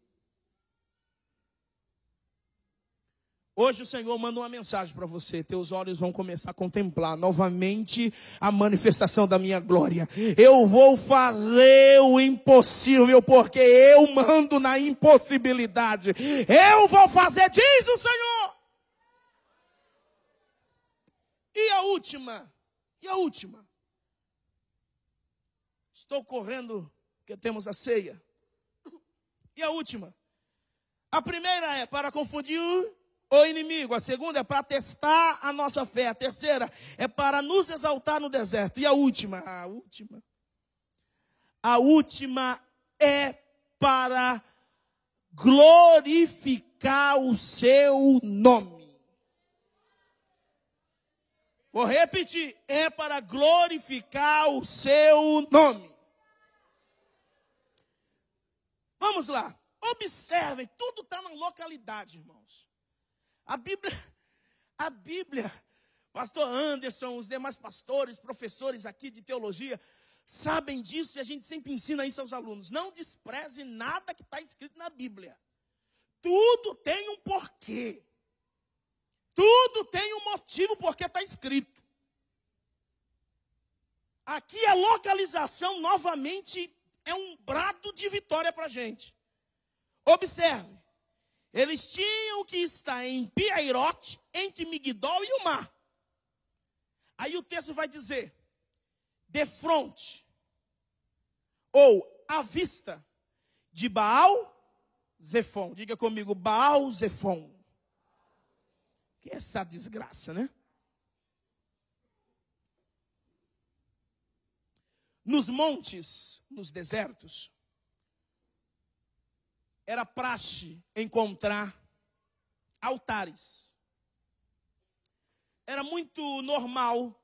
[3.59, 5.42] Hoje o Senhor manda uma mensagem para você.
[5.42, 10.07] Teus olhos vão começar a contemplar novamente a manifestação da minha glória.
[10.37, 16.11] Eu vou fazer o impossível, porque eu mando na impossibilidade.
[16.47, 18.57] Eu vou fazer, diz o Senhor.
[21.55, 22.53] E a última,
[23.01, 23.66] e a última.
[25.95, 28.23] Estou correndo porque temos a ceia.
[29.57, 30.14] E a última.
[31.11, 32.61] A primeira é para confundir
[33.31, 33.95] o inimigo.
[33.95, 36.09] A segunda é para testar a nossa fé.
[36.09, 38.79] A terceira é para nos exaltar no deserto.
[38.79, 40.23] E a última, a última.
[41.62, 42.61] A última
[43.01, 43.33] é
[43.79, 44.43] para
[45.33, 48.77] glorificar o seu nome.
[51.73, 55.95] Vou repetir, é para glorificar o seu nome.
[58.99, 59.55] Vamos lá.
[59.83, 62.36] Observem, tudo está na localidade, irmãos.
[63.46, 63.92] A Bíblia,
[64.76, 65.50] a Bíblia,
[66.12, 69.80] pastor Anderson, os demais pastores, professores aqui de teologia,
[70.24, 72.70] sabem disso e a gente sempre ensina isso aos alunos.
[72.70, 75.38] Não despreze nada que está escrito na Bíblia.
[76.20, 78.02] Tudo tem um porquê.
[79.32, 81.80] Tudo tem um motivo porque está escrito.
[84.24, 89.14] Aqui a localização, novamente, é um brado de vitória para a gente.
[90.04, 90.76] Observe,
[91.57, 95.73] eles tinham que estar em Piairote, entre Migdol e o mar.
[97.16, 98.35] Aí o texto vai dizer,
[99.27, 100.29] de frente,
[101.73, 103.03] ou à vista
[103.73, 104.55] de Baal
[105.23, 105.73] Zefon.
[105.73, 107.51] Diga comigo, Baal Zefon.
[109.23, 110.51] Que é essa desgraça, né?
[115.25, 117.51] Nos montes, nos desertos,
[119.87, 121.75] era praxe encontrar
[122.81, 123.72] altares.
[125.66, 127.14] Era muito normal,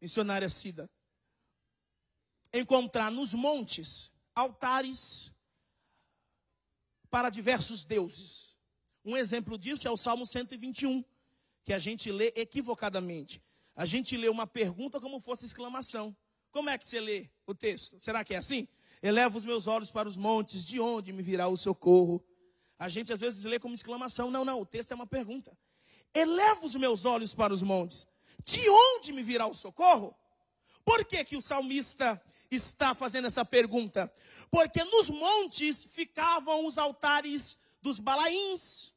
[0.00, 0.90] missionária Cida,
[2.52, 5.32] encontrar nos montes altares
[7.10, 8.56] para diversos deuses.
[9.04, 11.04] Um exemplo disso é o Salmo 121
[11.64, 13.42] que a gente lê equivocadamente.
[13.74, 16.16] A gente lê uma pergunta como fosse exclamação.
[16.50, 17.98] Como é que você lê o texto?
[18.00, 18.66] Será que é assim?
[19.02, 22.24] Eleva os meus olhos para os montes, de onde me virá o socorro?
[22.78, 24.30] A gente às vezes lê como exclamação.
[24.30, 25.56] Não, não, o texto é uma pergunta.
[26.14, 28.06] Eleva os meus olhos para os montes,
[28.42, 30.16] de onde me virá o socorro?
[30.84, 34.12] Por que, que o salmista está fazendo essa pergunta?
[34.50, 38.94] Porque nos montes ficavam os altares dos balaíns,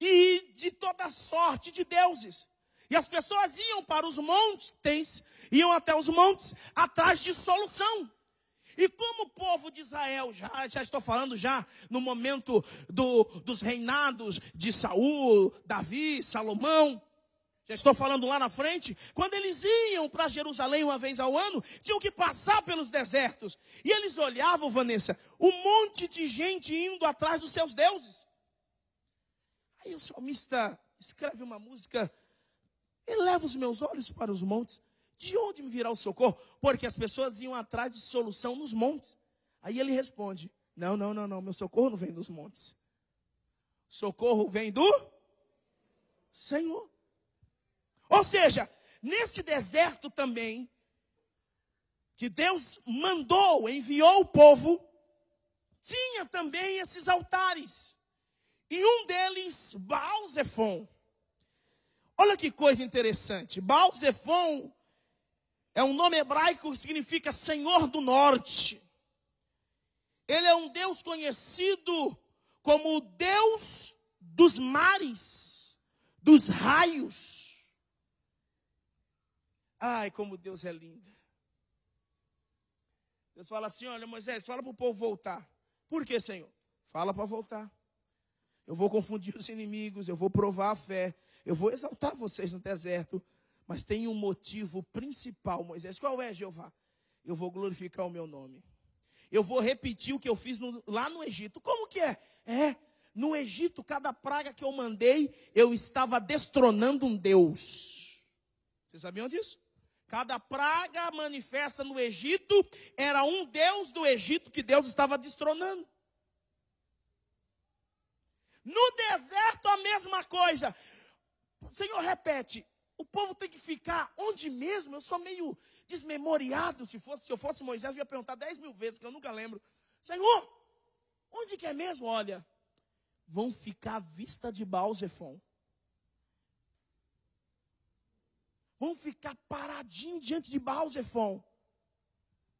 [0.00, 2.48] e de toda sorte de deuses.
[2.88, 5.22] E as pessoas iam para os montes,
[5.52, 8.10] iam até os montes atrás de solução.
[8.80, 13.60] E como o povo de Israel, já, já estou falando já no momento do, dos
[13.60, 17.00] reinados de Saul, Davi, Salomão,
[17.68, 21.62] já estou falando lá na frente, quando eles iam para Jerusalém uma vez ao ano,
[21.82, 23.58] tinham que passar pelos desertos.
[23.84, 28.26] E eles olhavam, Vanessa, um monte de gente indo atrás dos seus deuses.
[29.84, 32.10] Aí o salmista escreve uma música,
[33.06, 34.80] eleva os meus olhos para os montes,
[35.20, 36.34] de onde me virá o socorro?
[36.62, 39.18] Porque as pessoas iam atrás de solução nos montes.
[39.60, 42.74] Aí ele responde: Não, não, não, não, meu socorro não vem dos montes.
[43.86, 45.10] Socorro vem do
[46.32, 46.90] Senhor.
[48.08, 48.68] Ou seja,
[49.02, 50.70] nesse deserto também,
[52.16, 54.82] que Deus mandou, enviou o povo,
[55.82, 57.94] tinha também esses altares.
[58.70, 60.24] E um deles, Baal.
[62.16, 63.60] Olha que coisa interessante.
[63.60, 63.92] Baal
[65.74, 68.82] é um nome hebraico que significa Senhor do Norte.
[70.26, 72.16] Ele é um Deus conhecido
[72.62, 75.78] como o Deus dos mares,
[76.18, 77.68] dos raios.
[79.78, 81.10] Ai, como Deus é lindo.
[83.34, 85.48] Deus fala assim: olha, Moisés, fala para o povo voltar.
[85.88, 86.50] Por que, Senhor?
[86.86, 87.70] Fala para voltar
[88.70, 91.12] eu vou confundir os inimigos, eu vou provar a fé,
[91.44, 93.20] eu vou exaltar vocês no deserto,
[93.70, 95.96] mas tem um motivo principal, Moisés.
[95.96, 96.72] Qual é, Jeová?
[97.24, 98.64] Eu vou glorificar o meu nome.
[99.30, 101.60] Eu vou repetir o que eu fiz no, lá no Egito.
[101.60, 102.20] Como que é?
[102.44, 102.74] É,
[103.14, 108.26] no Egito, cada praga que eu mandei, eu estava destronando um Deus.
[108.88, 109.56] Vocês sabiam disso?
[110.08, 115.88] Cada praga manifesta no Egito era um Deus do Egito que Deus estava destronando.
[118.64, 120.74] No deserto, a mesma coisa.
[121.60, 122.66] O Senhor repete:
[123.00, 124.94] o povo tem que ficar onde mesmo?
[124.96, 126.86] Eu sou meio desmemoriado.
[126.86, 129.30] Se, fosse, se eu fosse Moisés, eu ia perguntar dez mil vezes, que eu nunca
[129.30, 129.60] lembro.
[130.02, 130.40] Senhor,
[131.32, 132.06] onde que é mesmo?
[132.06, 132.44] Olha,
[133.26, 135.40] vão ficar à vista de Baal Zephon.
[138.78, 141.42] Vão ficar paradinho diante de Baal Zephon.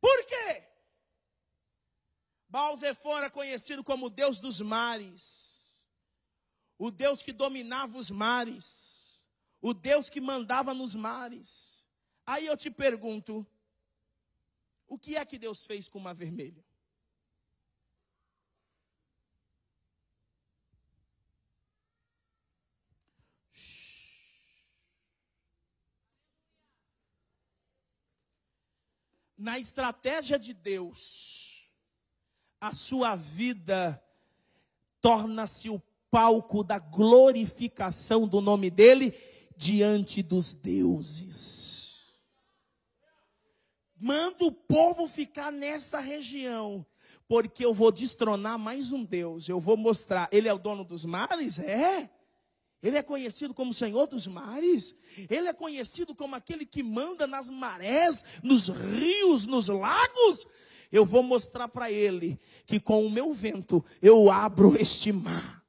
[0.01, 0.64] Por quê?
[2.49, 5.51] Baal Zephon era conhecido como Deus dos mares
[6.80, 8.89] o Deus que dominava os mares,
[9.61, 11.86] o Deus que mandava nos mares.
[12.24, 13.46] Aí eu te pergunto:
[14.86, 16.64] O que é que Deus fez com o mar vermelho?
[29.36, 31.70] Na estratégia de Deus,
[32.61, 34.02] a sua vida
[35.00, 35.80] torna-se o
[36.11, 39.12] palco da glorificação do nome dele
[39.61, 42.08] diante dos deuses.
[44.00, 46.86] Manda o povo ficar nessa região,
[47.28, 49.50] porque eu vou destronar mais um Deus.
[49.50, 50.30] Eu vou mostrar.
[50.32, 51.58] Ele é o dono dos mares?
[51.58, 52.11] É.
[52.82, 54.94] Ele é conhecido como Senhor dos mares.
[55.28, 60.46] Ele é conhecido como aquele que manda nas marés, nos rios, nos lagos.
[60.90, 65.62] Eu vou mostrar para ele que com o meu vento eu abro este mar.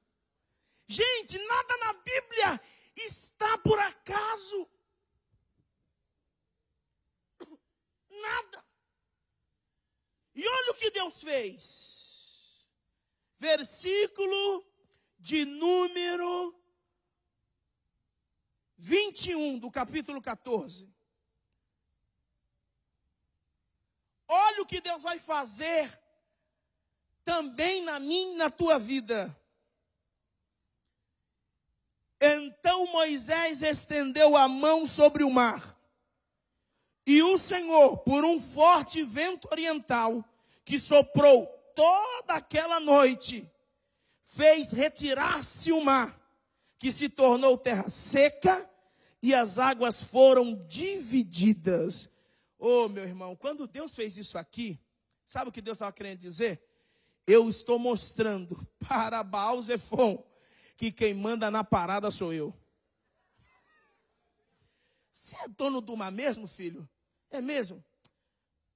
[0.87, 2.61] Gente, nada na Bíblia
[3.05, 4.69] está por acaso.
[8.09, 8.65] Nada.
[10.35, 12.67] E olha o que Deus fez.
[13.37, 14.65] Versículo
[15.17, 16.59] de número
[18.77, 20.91] 21 do capítulo 14.
[24.27, 26.01] Olha o que Deus vai fazer
[27.23, 29.37] também na minha na tua vida.
[32.21, 35.75] Então Moisés estendeu a mão sobre o mar.
[37.07, 40.23] E o Senhor, por um forte vento oriental
[40.63, 43.51] que soprou toda aquela noite,
[44.23, 46.15] fez retirar-se o mar,
[46.77, 48.69] que se tornou terra seca,
[49.19, 52.07] e as águas foram divididas.
[52.59, 54.79] Oh, meu irmão, quando Deus fez isso aqui,
[55.25, 56.61] sabe o que Deus estava querendo dizer?
[57.25, 58.55] Eu estou mostrando
[58.87, 60.23] para Baal Zephon
[60.81, 62.51] que quem manda na parada sou eu.
[65.11, 66.89] Você é dono de uma mesmo, filho?
[67.29, 67.85] É mesmo?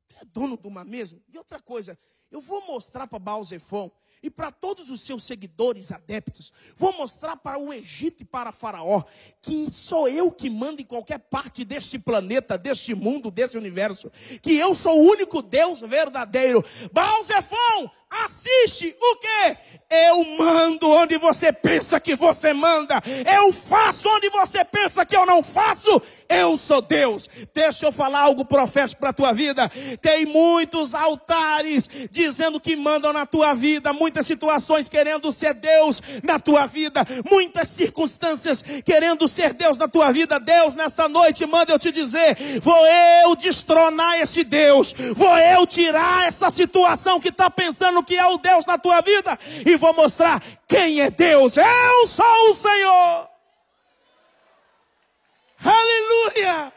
[0.05, 1.19] Você é dono de uma mesmo?
[1.27, 1.97] E outra coisa,
[2.29, 3.89] eu vou mostrar para Baal Zephon
[4.21, 9.03] e para todos os seus seguidores adeptos, vou mostrar para o Egito e para Faraó
[9.41, 14.55] que sou eu que mando em qualquer parte deste planeta, deste mundo, desse universo, que
[14.55, 16.63] eu sou o único Deus verdadeiro.
[16.91, 17.89] Baal Zephon,
[18.23, 19.57] assiste o que?
[19.89, 23.01] Eu mando onde você pensa que você manda.
[23.31, 26.01] Eu faço onde você pensa que eu não faço.
[26.27, 27.29] Eu sou Deus.
[27.53, 29.69] Deixa eu falar algo profético para a tua vida.
[30.01, 36.39] Tem muitos altares dizendo que mandam na tua vida, muitas situações querendo ser Deus na
[36.39, 40.39] tua vida, muitas circunstâncias querendo ser Deus na tua vida.
[40.39, 42.85] Deus, nesta noite, manda eu te dizer: vou
[43.23, 48.37] eu destronar esse Deus, vou eu tirar essa situação que está pensando que é o
[48.37, 51.57] Deus na tua vida e vou mostrar quem é Deus.
[51.57, 53.29] Eu sou o Senhor.
[55.59, 56.71] Aleluia!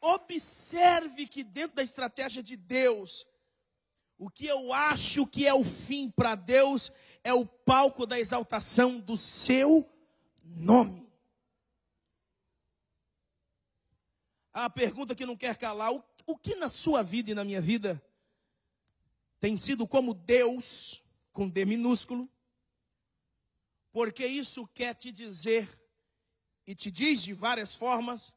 [0.00, 3.26] Observe que dentro da estratégia de Deus,
[4.16, 8.98] o que eu acho que é o fim para Deus é o palco da exaltação
[9.00, 9.88] do seu
[10.44, 11.07] nome.
[14.64, 17.60] A pergunta que não quer calar: o, o que na sua vida e na minha
[17.60, 18.02] vida
[19.40, 21.02] tem sido como Deus,
[21.32, 22.28] com D minúsculo?
[23.92, 25.68] Porque isso quer te dizer,
[26.66, 28.34] e te diz de várias formas,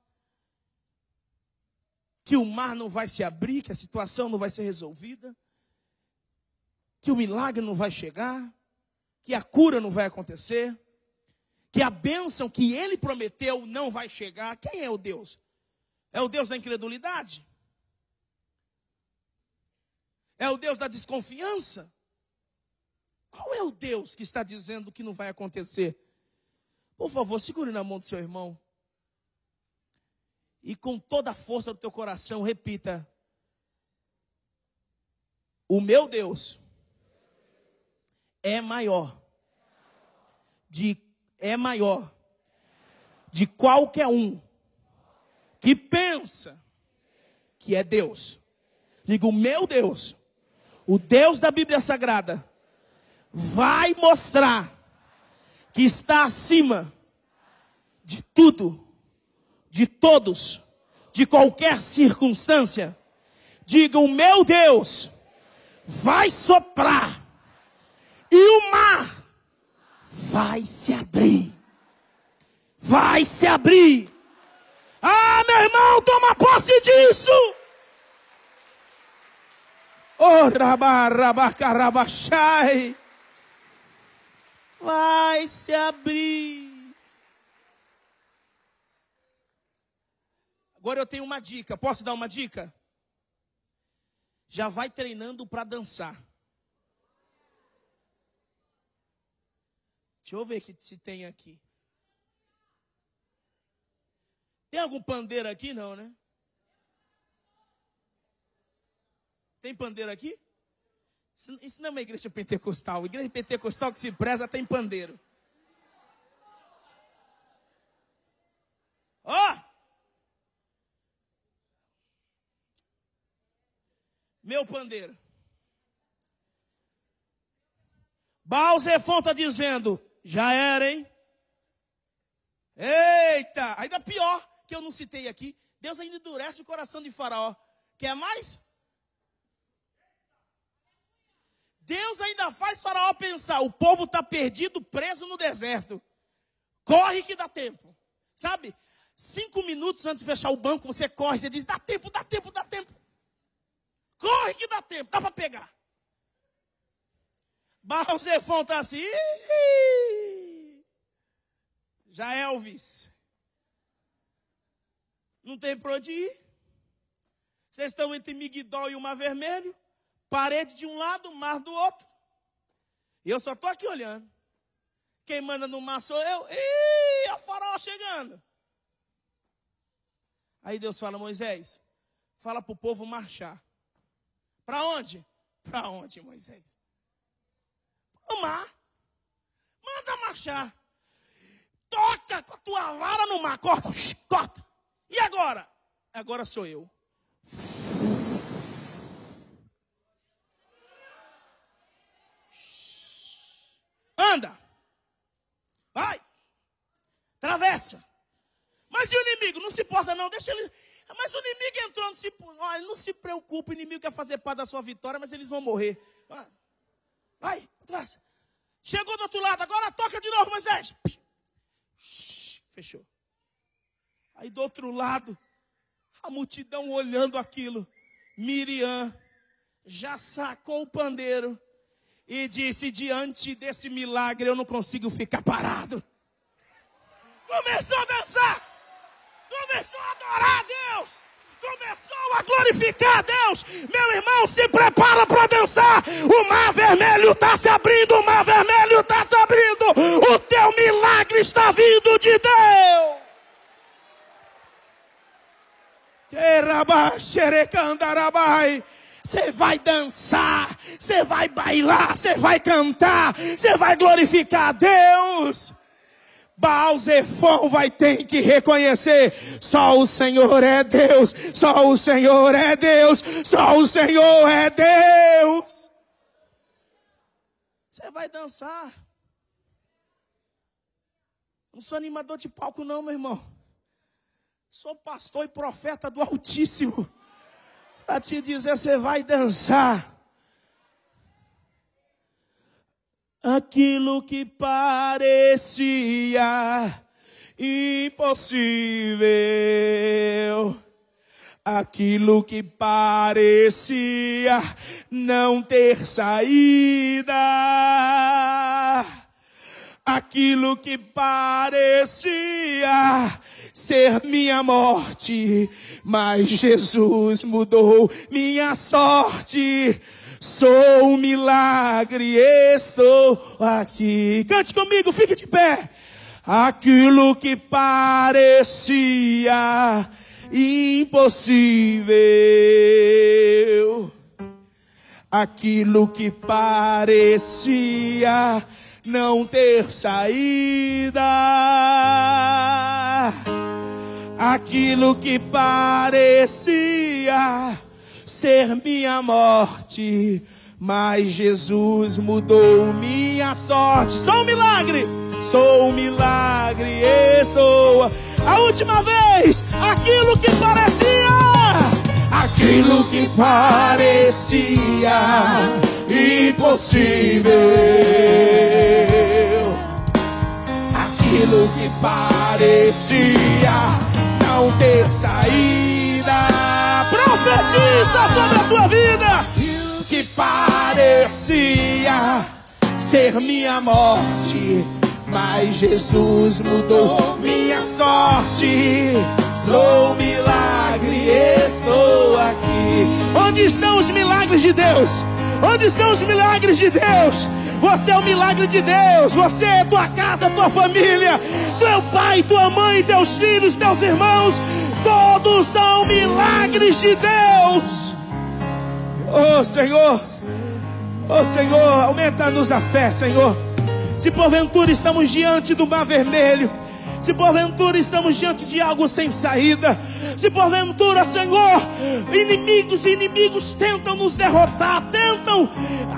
[2.23, 5.35] que o mar não vai se abrir, que a situação não vai ser resolvida,
[7.01, 8.53] que o milagre não vai chegar,
[9.23, 10.79] que a cura não vai acontecer,
[11.71, 14.55] que a bênção que ele prometeu não vai chegar.
[14.57, 15.39] Quem é o Deus?
[16.11, 17.47] É o Deus da incredulidade?
[20.37, 21.93] É o Deus da desconfiança?
[23.29, 25.97] Qual é o Deus que está dizendo que não vai acontecer?
[26.97, 28.59] Por favor, segure na mão do seu irmão.
[30.61, 33.07] E com toda a força do teu coração, repita:
[35.67, 36.59] O meu Deus
[38.43, 39.19] é maior
[40.69, 40.97] de
[41.39, 42.13] é maior
[43.31, 44.39] de qualquer um
[45.61, 46.59] que pensa
[47.59, 48.39] que é Deus.
[49.05, 50.17] Digo, meu Deus,
[50.87, 52.43] o Deus da Bíblia Sagrada,
[53.31, 54.75] vai mostrar
[55.71, 56.91] que está acima
[58.03, 58.85] de tudo,
[59.69, 60.61] de todos,
[61.13, 62.97] de qualquer circunstância.
[63.63, 65.11] Diga, o meu Deus
[65.85, 67.21] vai soprar
[68.31, 69.23] e o mar
[70.09, 71.53] vai se abrir.
[72.79, 74.11] Vai se abrir
[75.01, 77.31] ah, meu irmão, toma posse disso.
[80.17, 80.49] Oh,
[84.79, 86.95] vai se abrir.
[90.75, 91.77] Agora eu tenho uma dica.
[91.77, 92.73] Posso dar uma dica?
[94.47, 96.15] Já vai treinando para dançar.
[100.21, 101.59] Deixa eu ver que se tem aqui.
[104.71, 105.73] Tem algum pandeiro aqui?
[105.73, 106.15] Não, né?
[109.61, 110.39] Tem pandeiro aqui?
[111.61, 113.05] Isso, não é uma igreja pentecostal.
[113.05, 115.19] Igreja pentecostal que se preza tem pandeiro.
[119.25, 119.35] Ó!
[119.35, 119.71] Oh!
[124.41, 125.17] Meu pandeiro.
[128.45, 131.05] Balzefon está dizendo, já era, hein?
[132.75, 135.53] Eita, ainda pior que eu não citei aqui.
[135.81, 137.53] Deus ainda endurece o coração de Faraó.
[137.97, 138.57] Quer mais?
[141.81, 146.01] Deus ainda faz Faraó pensar: o povo está perdido, preso no deserto.
[146.85, 147.93] Corre que dá tempo.
[148.33, 148.73] Sabe?
[149.13, 152.49] Cinco minutos antes de fechar o banco, você corre, você diz: dá tempo, dá tempo,
[152.49, 152.93] dá tempo.
[154.17, 155.69] Corre que dá tempo, dá para pegar.
[157.83, 159.03] Balzefon está assim.
[162.13, 163.10] Já Elvis.
[165.43, 166.41] Não tem para onde ir.
[167.69, 169.75] Vocês estão entre Miguidol e o Mar Vermelho.
[170.29, 172.07] Parede de um lado, mar do outro.
[173.23, 174.29] E eu só estou aqui olhando.
[175.25, 176.47] Quem manda no mar sou eu.
[176.49, 178.41] Ih, a farol chegando.
[180.63, 181.81] Aí Deus fala, Moisés,
[182.37, 183.61] fala para o povo marchar.
[184.65, 185.25] Para onde?
[185.63, 186.77] Para onde, Moisés?
[188.25, 188.75] Para o mar.
[189.83, 190.75] Manda marchar.
[191.89, 193.57] Toca com a tua vara no mar.
[193.57, 193.89] Corta,
[194.27, 194.70] corta.
[195.11, 195.69] E agora?
[196.13, 196.89] Agora sou eu.
[204.17, 204.57] Anda.
[205.93, 206.21] Vai.
[207.39, 208.03] Travessa.
[208.89, 209.59] Mas e o inimigo?
[209.59, 210.29] Não se importa, não.
[210.29, 210.71] Deixa ele.
[211.17, 214.59] Mas o inimigo entrou, não se, olha, não se preocupe, o inimigo quer fazer parte
[214.59, 216.01] da sua vitória, mas eles vão morrer.
[217.37, 218.21] Vai, atravessa.
[218.81, 220.95] Chegou do outro lado, agora toca de novo, Moisés.
[222.71, 223.05] Fechou.
[224.35, 225.37] Aí do outro lado,
[226.23, 227.87] a multidão olhando aquilo.
[228.37, 229.13] Miriam
[229.85, 231.59] já sacou o pandeiro
[232.27, 236.01] e disse: Diante desse milagre eu não consigo ficar parado.
[237.47, 238.61] Começou a dançar,
[239.49, 241.19] começou a adorar a Deus,
[241.59, 243.65] começou a glorificar a Deus.
[243.93, 246.03] Meu irmão, se prepara para dançar.
[246.07, 249.85] O mar vermelho está se abrindo, o mar vermelho está se abrindo.
[250.33, 253.20] O teu milagre está vindo de Deus.
[259.23, 265.73] Você vai dançar, você vai bailar, você vai cantar, você vai glorificar a Deus.
[266.57, 266.95] Baal
[267.69, 273.75] vai ter que reconhecer: só o Senhor é Deus, só o Senhor é Deus, só
[273.77, 275.89] o Senhor é Deus.
[277.89, 278.91] Você vai dançar.
[281.73, 283.50] Não sou animador de palco, não, meu irmão.
[284.73, 287.05] Sou pastor e profeta do Altíssimo
[288.05, 290.17] para te dizer: você vai dançar.
[293.43, 295.83] Aquilo que parecia
[297.59, 299.21] impossível,
[301.65, 304.57] aquilo que parecia
[305.09, 307.33] não ter saída,
[310.05, 312.31] aquilo que parecia
[313.73, 315.69] ser minha morte,
[316.03, 319.99] mas Jesus mudou minha sorte.
[320.39, 324.43] Sou um milagre, estou aqui.
[324.49, 325.87] Cante comigo, fique de pé.
[326.43, 328.73] Aquilo que parecia
[330.51, 332.11] impossível,
[335.29, 337.31] aquilo que parecia
[339.05, 341.21] não ter saída
[344.37, 346.57] aquilo que parecia
[348.25, 350.41] ser minha morte,
[350.79, 354.13] mas Jesus mudou minha sorte.
[354.13, 355.03] Sou um milagre,
[355.43, 357.01] sou um milagre,
[357.41, 358.11] estou.
[358.45, 361.29] A última vez, aquilo que parecia,
[362.31, 365.11] aquilo que parecia
[366.21, 367.51] impossível,
[370.95, 373.73] aquilo que parecia
[374.45, 376.01] não ter saída.
[377.09, 379.45] Profetiza sobre a tua vida.
[380.07, 381.65] Que parecia
[382.99, 384.85] ser minha morte.
[385.27, 389.13] Mas Jesus mudou minha sorte.
[389.55, 391.29] Sou um milagre,
[391.65, 393.07] estou aqui.
[393.47, 395.25] Onde estão os milagres de Deus?
[395.61, 397.47] Onde estão os milagres de Deus?
[397.79, 399.35] Você é o milagre de Deus.
[399.35, 401.39] Você é tua casa, tua família,
[401.77, 404.59] teu pai, tua mãe, teus filhos, teus irmãos.
[405.03, 408.15] Todos são milagres de Deus.
[409.33, 410.19] Oh Senhor,
[411.29, 413.55] oh Senhor, aumenta-nos a fé, Senhor.
[414.17, 416.69] Se porventura estamos diante do mar vermelho,
[417.21, 419.99] se porventura estamos diante de algo sem saída,
[420.35, 421.81] se porventura, Senhor,
[422.31, 425.69] inimigos e inimigos tentam nos derrotar, tentam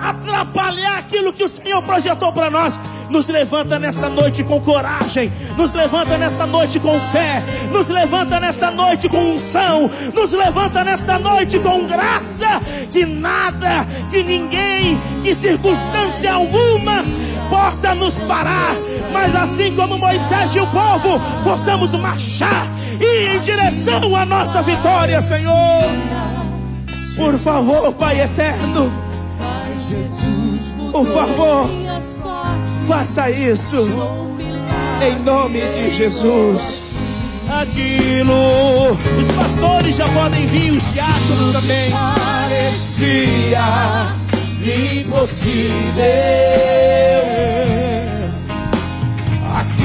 [0.02, 2.80] atrapalhar aquilo que o Senhor projetou para nós,
[3.10, 8.72] nos levanta nesta noite com coragem, nos levanta nesta noite com fé, nos levanta nesta
[8.72, 16.34] noite com unção, nos levanta nesta noite com graça, que nada, que ninguém, que circunstância
[16.34, 17.04] alguma
[17.50, 18.74] possa nos parar,
[19.12, 20.93] mas assim como Moisés e o povo,
[21.44, 22.66] possamos marchar
[23.00, 25.84] e em direção à nossa vitória, Senhor.
[27.16, 28.92] Por favor, Pai eterno,
[30.92, 31.70] por favor,
[32.88, 33.88] faça isso
[35.02, 36.82] em nome de Jesus.
[37.62, 41.92] Aquilo, os pastores já podem vir, os diáconos também.
[41.92, 43.60] Parecia
[44.64, 45.94] impossível.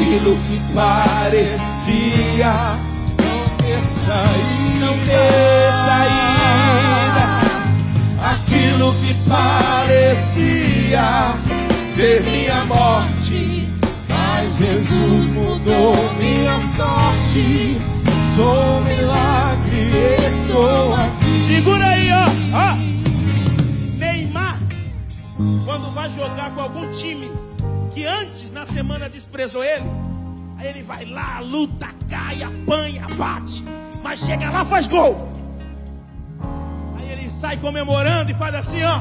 [0.08, 2.50] Aquilo que parecia
[3.20, 7.26] não ter saída, não ter saída.
[8.30, 11.04] Aquilo que parecia
[11.86, 13.68] ser minha morte,
[14.08, 17.76] mas Jesus mudou minha sorte.
[18.34, 21.38] Sou um milagre, estou aqui.
[21.44, 22.24] Segura aí, ó.
[22.56, 22.74] ó.
[23.98, 24.58] Neymar,
[25.66, 27.30] quando vai jogar com algum time
[27.98, 29.84] que antes na semana desprezou ele,
[30.56, 33.64] aí ele vai lá, luta, cai, apanha, bate,
[34.04, 35.28] mas chega lá faz gol.
[36.96, 39.00] Aí ele sai comemorando e faz assim, ó.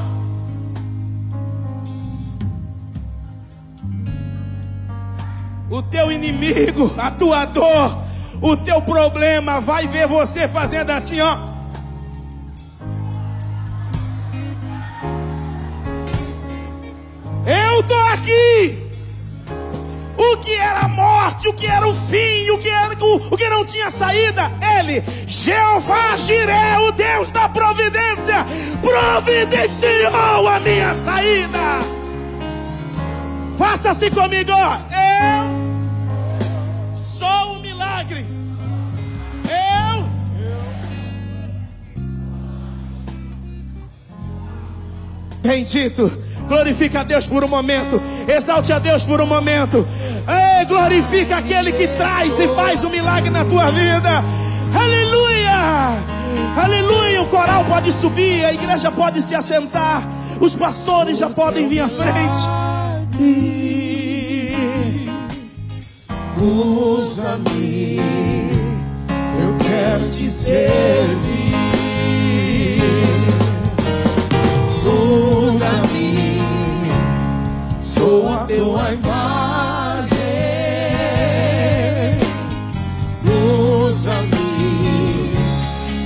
[5.70, 8.02] O teu inimigo, a tua dor,
[8.42, 11.38] o teu problema vai ver você fazendo assim, ó.
[17.46, 18.87] Eu tô aqui.
[20.30, 23.36] O que era a morte, o que era o fim, o que, era, o, o
[23.36, 28.44] que não tinha saída, ele, Jeová Jiré, o Deus da providência,
[28.82, 31.80] providenciou a minha saída.
[33.56, 34.76] Faça-se comigo, ó.
[34.92, 35.48] eu
[36.94, 38.22] sou um milagre.
[39.44, 40.06] Eu
[45.42, 46.27] Bendito.
[46.48, 48.00] Glorifica a Deus por um momento.
[48.26, 49.86] Exalte a Deus por um momento.
[50.26, 54.24] Ei, glorifica aquele que traz e faz um milagre na tua vida.
[54.74, 55.98] Aleluia!
[56.56, 57.22] Aleluia!
[57.22, 60.02] O coral pode subir, a igreja pode se assentar,
[60.40, 62.68] os pastores já podem vir à frente.
[66.40, 67.96] Usa-me,
[69.38, 71.37] eu quero te servir.
[78.58, 80.18] Sou a tua imagem.
[83.86, 84.36] Usa-me,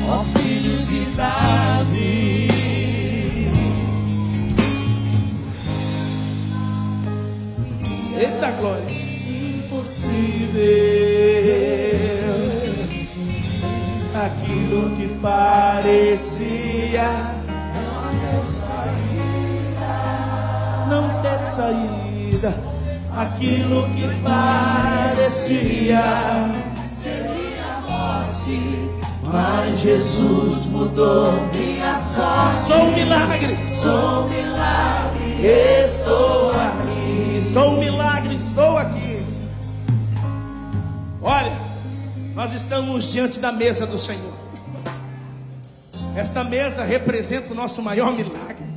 [0.09, 2.48] ó filho de Davi.
[8.18, 9.03] Eita glória!
[9.72, 10.62] Impossível,
[14.14, 17.09] aquilo que parecia
[20.88, 22.01] Não ter saída.
[23.16, 26.02] Aquilo que parecia
[29.22, 32.58] mas Jesus mudou minha sorte.
[32.58, 33.58] Sou um milagre.
[33.68, 35.40] Sou um milagre,
[35.84, 37.42] estou aqui.
[37.42, 39.24] Sou um milagre, estou aqui.
[41.22, 41.52] Olha,
[42.34, 44.34] nós estamos diante da mesa do Senhor.
[46.14, 48.72] Esta mesa representa o nosso maior milagre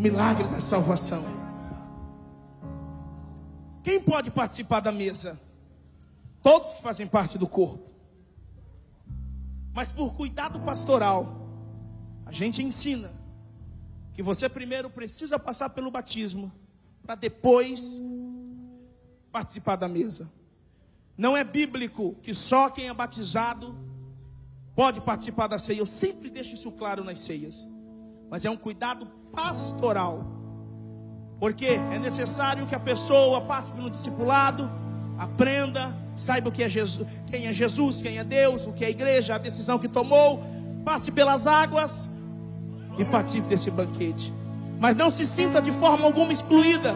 [0.00, 1.22] o milagre da salvação.
[3.82, 5.40] Quem pode participar da mesa?
[6.42, 7.90] Todos que fazem parte do corpo.
[9.72, 11.48] Mas por cuidado pastoral,
[12.26, 13.10] a gente ensina
[14.12, 16.52] que você primeiro precisa passar pelo batismo
[17.02, 18.02] para depois
[19.32, 20.30] participar da mesa.
[21.16, 23.78] Não é bíblico que só quem é batizado
[24.74, 25.78] pode participar da ceia.
[25.78, 27.68] Eu sempre deixo isso claro nas ceias.
[28.30, 30.39] Mas é um cuidado pastoral
[31.40, 34.70] Porque é necessário que a pessoa passe pelo discipulado,
[35.18, 38.88] aprenda, saiba o que é Jesus, quem é Jesus, quem é Deus, o que é
[38.88, 40.40] a igreja, a decisão que tomou,
[40.84, 42.10] passe pelas águas
[42.98, 44.32] e participe desse banquete.
[44.78, 46.94] Mas não se sinta de forma alguma excluída.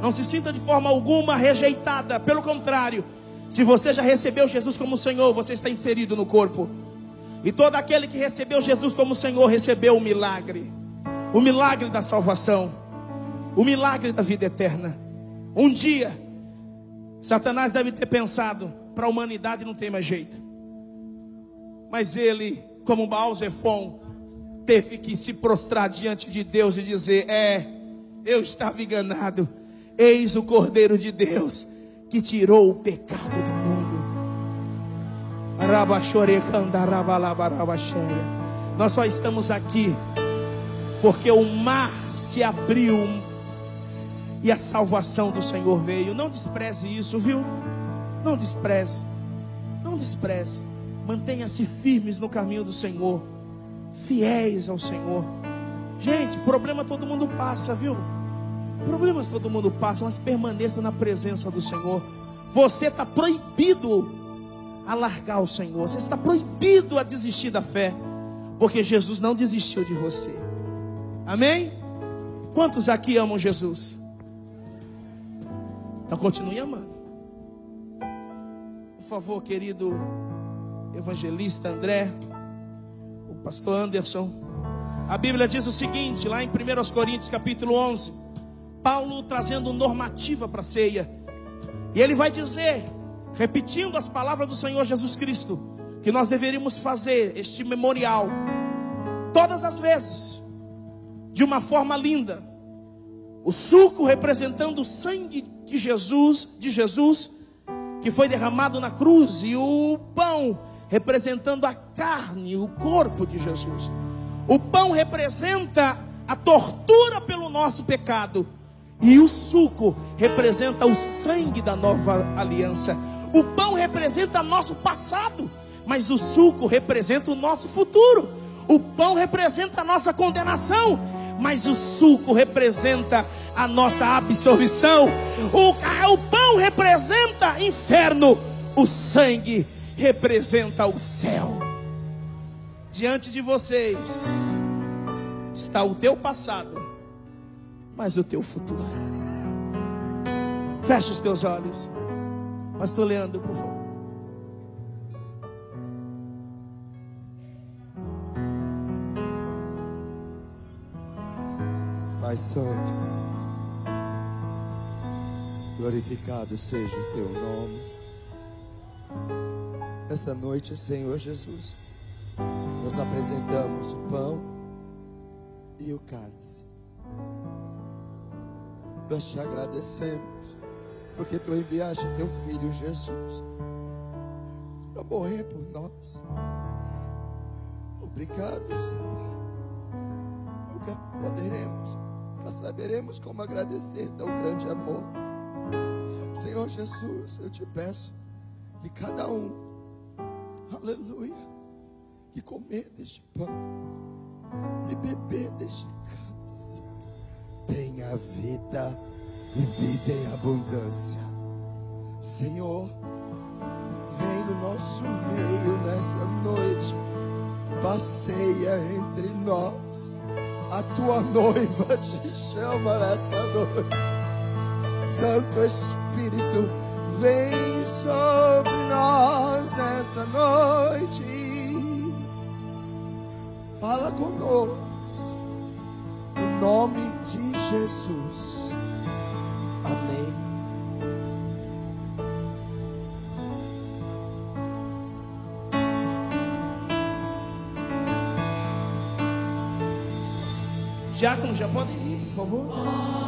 [0.00, 2.20] Não se sinta de forma alguma rejeitada.
[2.20, 3.04] Pelo contrário,
[3.50, 6.68] se você já recebeu Jesus como Senhor, você está inserido no corpo.
[7.42, 10.72] E todo aquele que recebeu Jesus como Senhor recebeu o milagre
[11.32, 12.70] o milagre da salvação,
[13.58, 14.96] o milagre da vida eterna.
[15.56, 16.16] Um dia,
[17.20, 20.40] Satanás deve ter pensado: para a humanidade não tem mais jeito.
[21.90, 23.98] Mas ele, como Baal Zephon,
[24.64, 27.66] teve que se prostrar diante de Deus e dizer: É,
[28.24, 29.48] eu estava enganado.
[29.98, 31.66] Eis o Cordeiro de Deus
[32.08, 33.98] que tirou o pecado do mundo.
[38.78, 39.96] Nós só estamos aqui
[41.02, 42.96] porque o mar se abriu
[44.42, 46.14] e a salvação do Senhor veio.
[46.14, 47.44] Não despreze isso, viu?
[48.24, 49.02] Não despreze.
[49.82, 50.60] Não despreze.
[51.06, 53.22] Mantenha-se firmes no caminho do Senhor,
[53.92, 55.24] fiéis ao Senhor.
[55.98, 57.96] Gente, problema todo mundo passa, viu?
[58.84, 62.02] Problemas todo mundo passa, mas permaneça na presença do Senhor.
[62.54, 64.10] Você está proibido
[64.86, 65.86] a largar o Senhor.
[65.86, 67.94] Você está proibido a desistir da fé,
[68.58, 70.34] porque Jesus não desistiu de você.
[71.26, 71.72] Amém?
[72.54, 73.97] Quantos aqui amam Jesus?
[76.08, 76.88] Então continue amando.
[78.96, 79.92] Por favor, querido
[80.96, 82.10] evangelista André,
[83.28, 84.32] o pastor Anderson.
[85.06, 88.14] A Bíblia diz o seguinte, lá em 1 Coríntios capítulo 11,
[88.82, 91.10] Paulo trazendo normativa para a ceia.
[91.94, 92.84] E ele vai dizer,
[93.34, 95.60] repetindo as palavras do Senhor Jesus Cristo,
[96.02, 98.28] que nós deveríamos fazer este memorial
[99.34, 100.42] todas as vezes,
[101.32, 102.42] de uma forma linda.
[103.44, 107.30] O suco representando o sangue de Jesus, de Jesus,
[108.00, 110.58] que foi derramado na cruz, e o pão
[110.88, 113.90] representando a carne, o corpo de Jesus.
[114.46, 118.46] O pão representa a tortura pelo nosso pecado,
[119.00, 122.96] e o suco representa o sangue da nova aliança.
[123.32, 125.50] O pão representa nosso passado,
[125.86, 128.32] mas o suco representa o nosso futuro.
[128.66, 130.98] O pão representa a nossa condenação,
[131.38, 135.08] mas o suco representa a nossa absorção.
[135.52, 135.70] O,
[136.12, 138.38] o pão representa inferno,
[138.74, 139.66] o sangue
[139.96, 141.58] representa o céu.
[142.90, 144.26] Diante de vocês
[145.54, 146.80] está o teu passado,
[147.96, 148.84] mas o teu futuro.
[150.82, 151.90] Feche os teus olhos.
[152.78, 153.77] Pastor Leandro, por favor.
[162.28, 162.92] Pai Santo,
[165.78, 167.80] glorificado seja o teu nome.
[170.10, 171.74] Essa noite, Senhor Jesus,
[172.84, 174.42] nós apresentamos o pão
[175.78, 176.66] e o cálice.
[179.08, 180.58] Nós te agradecemos,
[181.16, 183.42] porque tu enviaste teu filho Jesus
[184.92, 186.22] para morrer por nós.
[188.02, 189.18] Obrigado, Senhor.
[190.74, 192.07] Nunca poderemos
[192.42, 195.02] nós saberemos como agradecer tão grande amor.
[196.32, 198.14] Senhor Jesus, eu te peço
[198.82, 199.50] que cada um,
[200.74, 201.34] aleluia,
[202.32, 203.48] que comer deste pão
[204.90, 206.82] e beber deste cálice,
[207.66, 208.98] tenha vida
[209.54, 211.20] e vida em abundância.
[212.20, 212.88] Senhor,
[214.18, 216.94] vem no nosso meio nessa noite,
[217.82, 220.17] passeia entre nós
[220.70, 224.28] a tua noiva te chama nessa noite.
[225.06, 226.70] Santo Espírito,
[227.20, 231.22] vem sobre nós nessa noite.
[233.80, 234.76] Fala conosco.
[236.36, 238.76] No nome de Jesus.
[239.84, 240.47] Amém.
[251.18, 253.27] Diácono, já podem vir, por favor.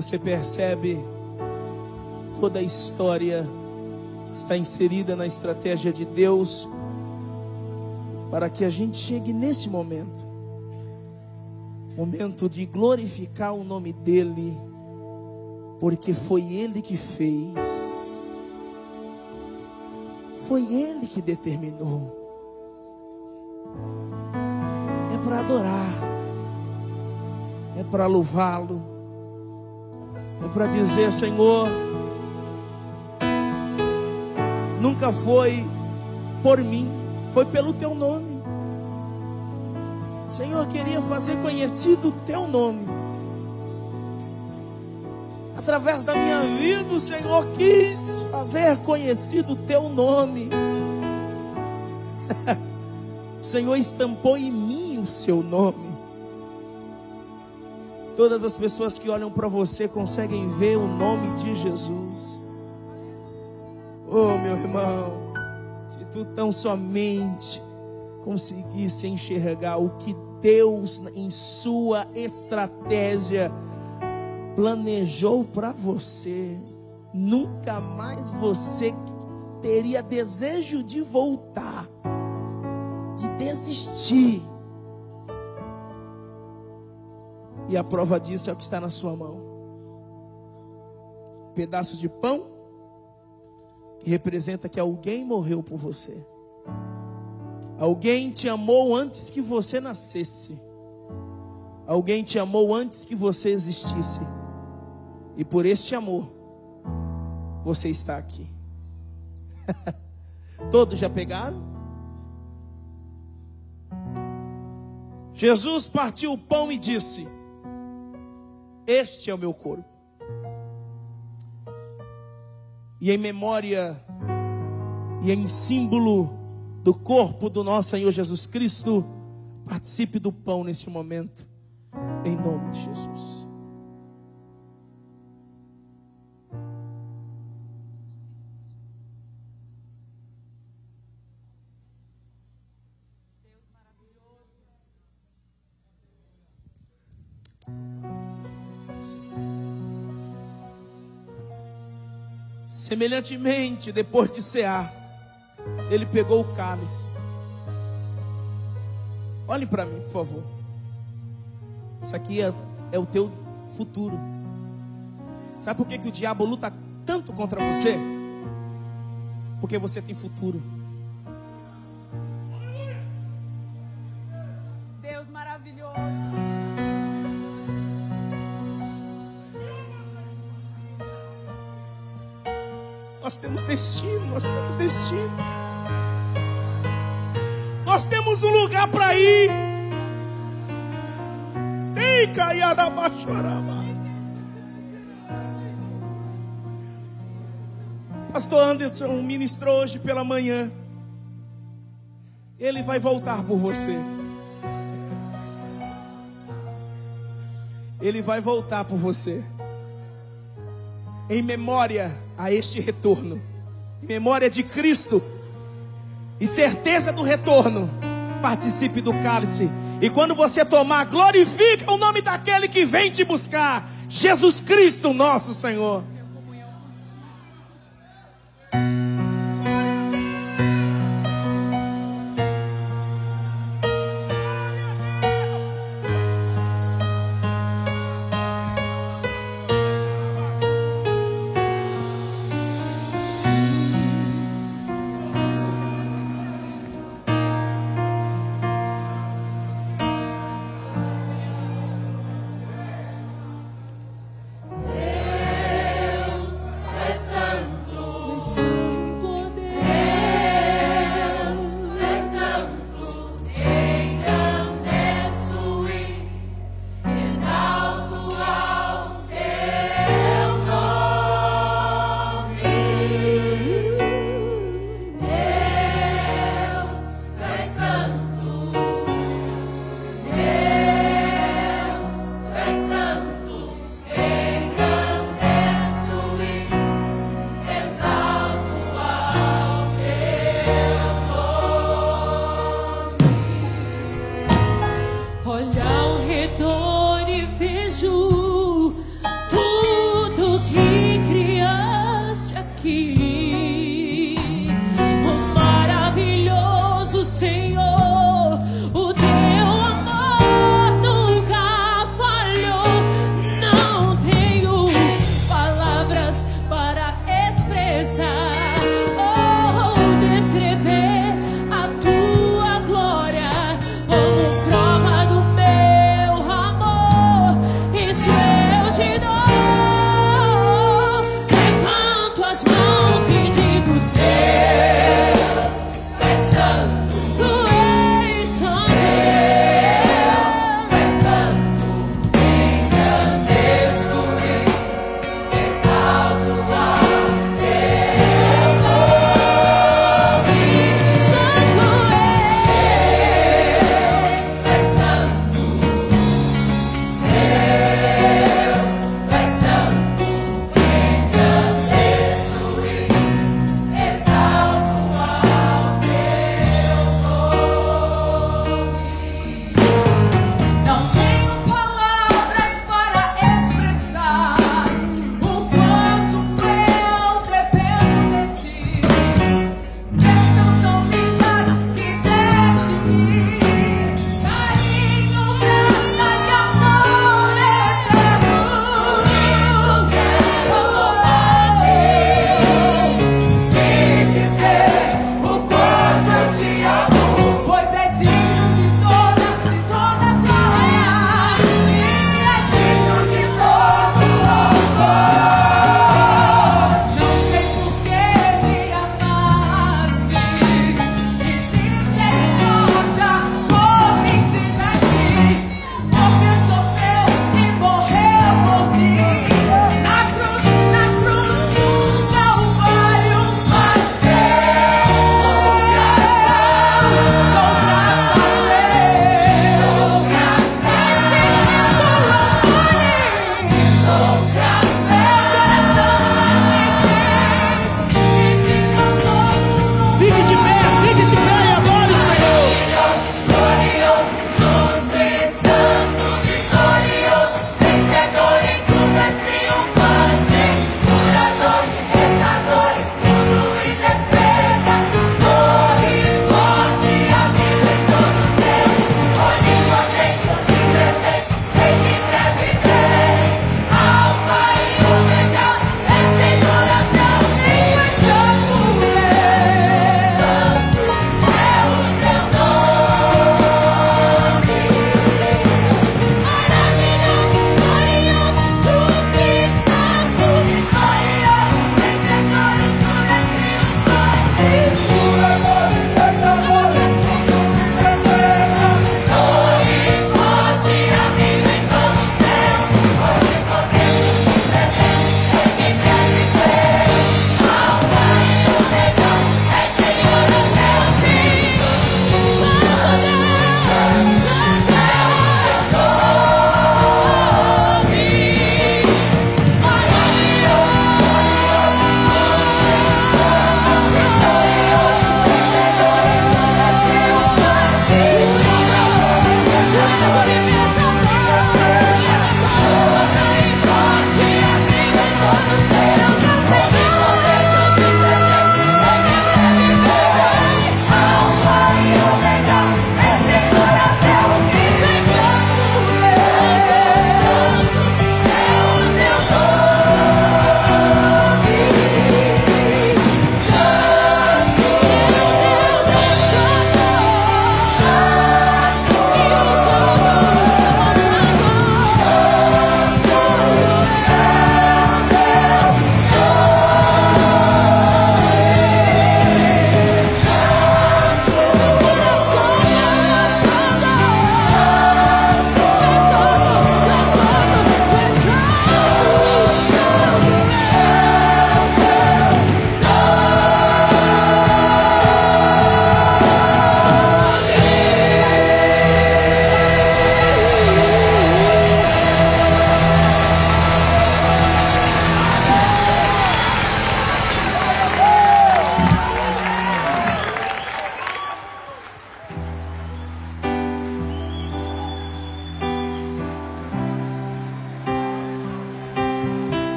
[0.00, 0.96] Você percebe
[2.32, 3.46] que toda a história
[4.32, 6.66] está inserida na estratégia de Deus
[8.30, 10.26] para que a gente chegue nesse momento.
[11.94, 14.58] Momento de glorificar o nome dEle,
[15.78, 17.54] porque foi Ele que fez,
[20.48, 22.10] foi Ele que determinou.
[25.14, 25.94] É para adorar,
[27.76, 28.99] é para louvá-lo,
[30.44, 31.68] é para dizer: Senhor,
[34.80, 35.64] nunca foi
[36.42, 36.90] por mim,
[37.32, 38.40] foi pelo teu nome.
[40.28, 42.86] Senhor, queria fazer conhecido o teu nome.
[45.56, 50.48] Através da minha vida, o Senhor quis fazer conhecido o teu nome.
[53.40, 55.99] o Senhor estampou em mim o seu nome.
[58.16, 62.40] Todas as pessoas que olham para você conseguem ver o nome de Jesus.
[64.08, 65.32] Oh, meu irmão,
[65.88, 67.62] se tu tão somente
[68.24, 73.52] conseguisse enxergar o que Deus, em sua estratégia,
[74.56, 76.58] planejou para você,
[77.12, 78.94] nunca mais você
[79.60, 81.88] teria desejo de voltar,
[83.16, 84.42] de desistir.
[87.70, 89.40] E a prova disso é o que está na sua mão.
[91.54, 92.46] Pedaço de pão
[94.00, 96.26] que representa que alguém morreu por você.
[97.78, 100.60] Alguém te amou antes que você nascesse.
[101.86, 104.20] Alguém te amou antes que você existisse.
[105.36, 106.28] E por este amor,
[107.62, 108.48] você está aqui.
[110.72, 111.62] Todos já pegaram?
[115.32, 117.28] Jesus partiu o pão e disse:
[118.86, 119.88] Este é o meu corpo.
[123.00, 124.04] E em memória
[125.22, 126.38] e em símbolo
[126.82, 129.04] do corpo do nosso Senhor Jesus Cristo,
[129.64, 131.46] participe do pão neste momento,
[132.24, 133.49] em nome de Jesus.
[152.80, 154.90] Semelhantemente, depois de cear,
[155.90, 157.04] ele pegou o cálice.
[159.46, 160.42] Olhem para mim, por favor.
[162.00, 162.50] Isso aqui é,
[162.90, 163.30] é o teu
[163.76, 164.18] futuro.
[165.60, 166.72] Sabe por que, que o diabo luta
[167.04, 167.98] tanto contra você?
[169.60, 170.62] Porque você tem futuro.
[183.30, 185.30] Nós temos destino, nós temos destino.
[187.84, 189.48] Nós temos um lugar para ir.
[191.94, 193.84] Tem caiarabachoraba.
[198.32, 200.68] Pastor Anderson ministrou hoje pela manhã.
[202.58, 203.96] Ele vai voltar por você.
[208.00, 209.44] Ele vai voltar por você.
[211.30, 213.40] Em memória a este retorno.
[214.02, 215.22] Em memória de Cristo
[216.40, 217.88] e certeza do retorno,
[218.42, 219.70] participe do cálice.
[220.02, 225.54] E quando você tomar, glorifique o nome daquele que vem te buscar, Jesus Cristo, nosso
[225.54, 226.02] Senhor.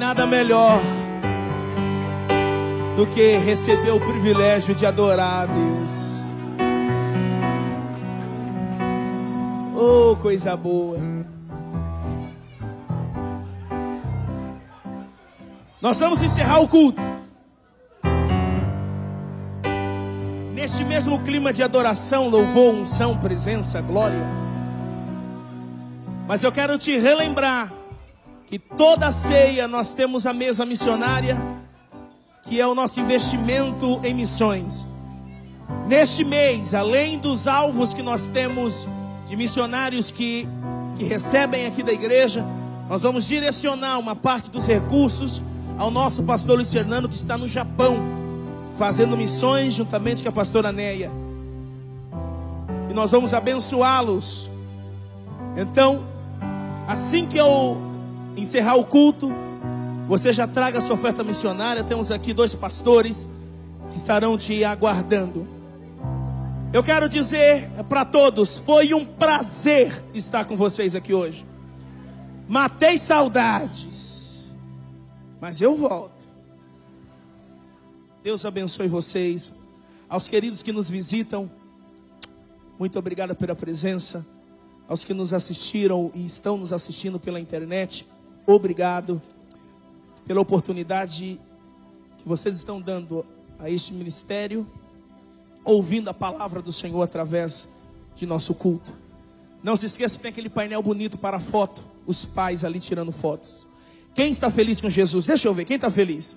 [0.00, 0.80] Nada melhor
[2.96, 5.90] do que receber o privilégio de adorar a Deus.
[9.76, 10.98] Oh, coisa boa.
[15.82, 17.02] Nós vamos encerrar o culto.
[20.54, 24.24] Neste mesmo clima de adoração, louvor, unção, presença, glória.
[26.26, 27.79] Mas eu quero te relembrar
[28.50, 31.40] que toda ceia nós temos a mesa missionária,
[32.42, 34.88] que é o nosso investimento em missões.
[35.86, 38.88] Neste mês, além dos alvos que nós temos
[39.28, 40.48] de missionários que,
[40.96, 42.44] que recebem aqui da igreja,
[42.88, 45.40] nós vamos direcionar uma parte dos recursos
[45.78, 47.98] ao nosso pastor Luiz Fernando, que está no Japão,
[48.76, 51.12] fazendo missões juntamente com a pastora Neia.
[52.90, 54.50] E nós vamos abençoá-los.
[55.56, 56.04] Então,
[56.88, 57.89] assim que eu
[58.40, 59.30] encerrar o culto,
[60.08, 61.84] você já traga a sua oferta missionária.
[61.84, 63.28] Temos aqui dois pastores
[63.90, 65.46] que estarão te aguardando.
[66.72, 71.46] Eu quero dizer para todos: foi um prazer estar com vocês aqui hoje.
[72.48, 74.46] Matei saudades,
[75.40, 76.20] mas eu volto.
[78.22, 79.52] Deus abençoe vocês.
[80.08, 81.50] Aos queridos que nos visitam,
[82.78, 84.26] muito obrigado pela presença.
[84.88, 88.04] Aos que nos assistiram e estão nos assistindo pela internet,
[88.52, 89.20] obrigado
[90.26, 91.40] pela oportunidade
[92.18, 93.24] que vocês estão dando
[93.58, 94.66] a este ministério,
[95.64, 97.68] ouvindo a palavra do Senhor através
[98.14, 98.96] de nosso culto.
[99.62, 103.68] Não se esqueça que tem aquele painel bonito para foto, os pais ali tirando fotos.
[104.14, 105.26] Quem está feliz com Jesus?
[105.26, 106.36] Deixa eu ver, quem está feliz?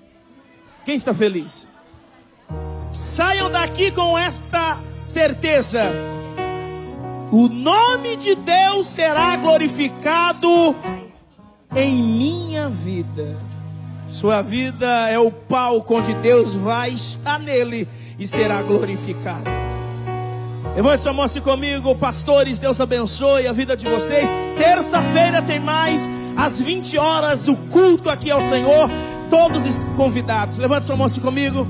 [0.85, 1.65] Quem está feliz?
[2.91, 5.91] Saiam daqui com esta certeza:
[7.31, 10.75] o nome de Deus será glorificado
[11.75, 13.35] em minha vida.
[14.07, 17.87] Sua vida é o palco onde Deus vai estar nele
[18.19, 19.49] e será glorificado.
[20.75, 24.29] Levante sua mão assim comigo, pastores, Deus abençoe a vida de vocês.
[24.57, 28.89] Terça-feira tem mais, às 20 horas, o culto aqui ao Senhor.
[29.29, 30.57] Todos convidados.
[30.57, 31.67] Levante sua mão assim comigo.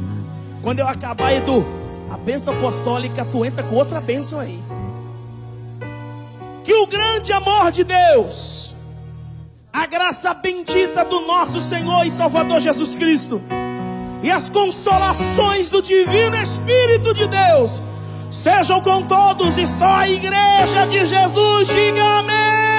[0.62, 1.66] Quando eu acabar, Edu,
[2.10, 4.62] a bênção apostólica, tu entra com outra bênção aí.
[6.64, 8.73] Que o grande amor de Deus
[9.74, 13.41] a graça bendita do nosso Senhor e Salvador Jesus Cristo
[14.22, 17.82] e as consolações do Divino Espírito de Deus
[18.30, 22.73] sejam com todos e só a igreja de Jesus diga amém.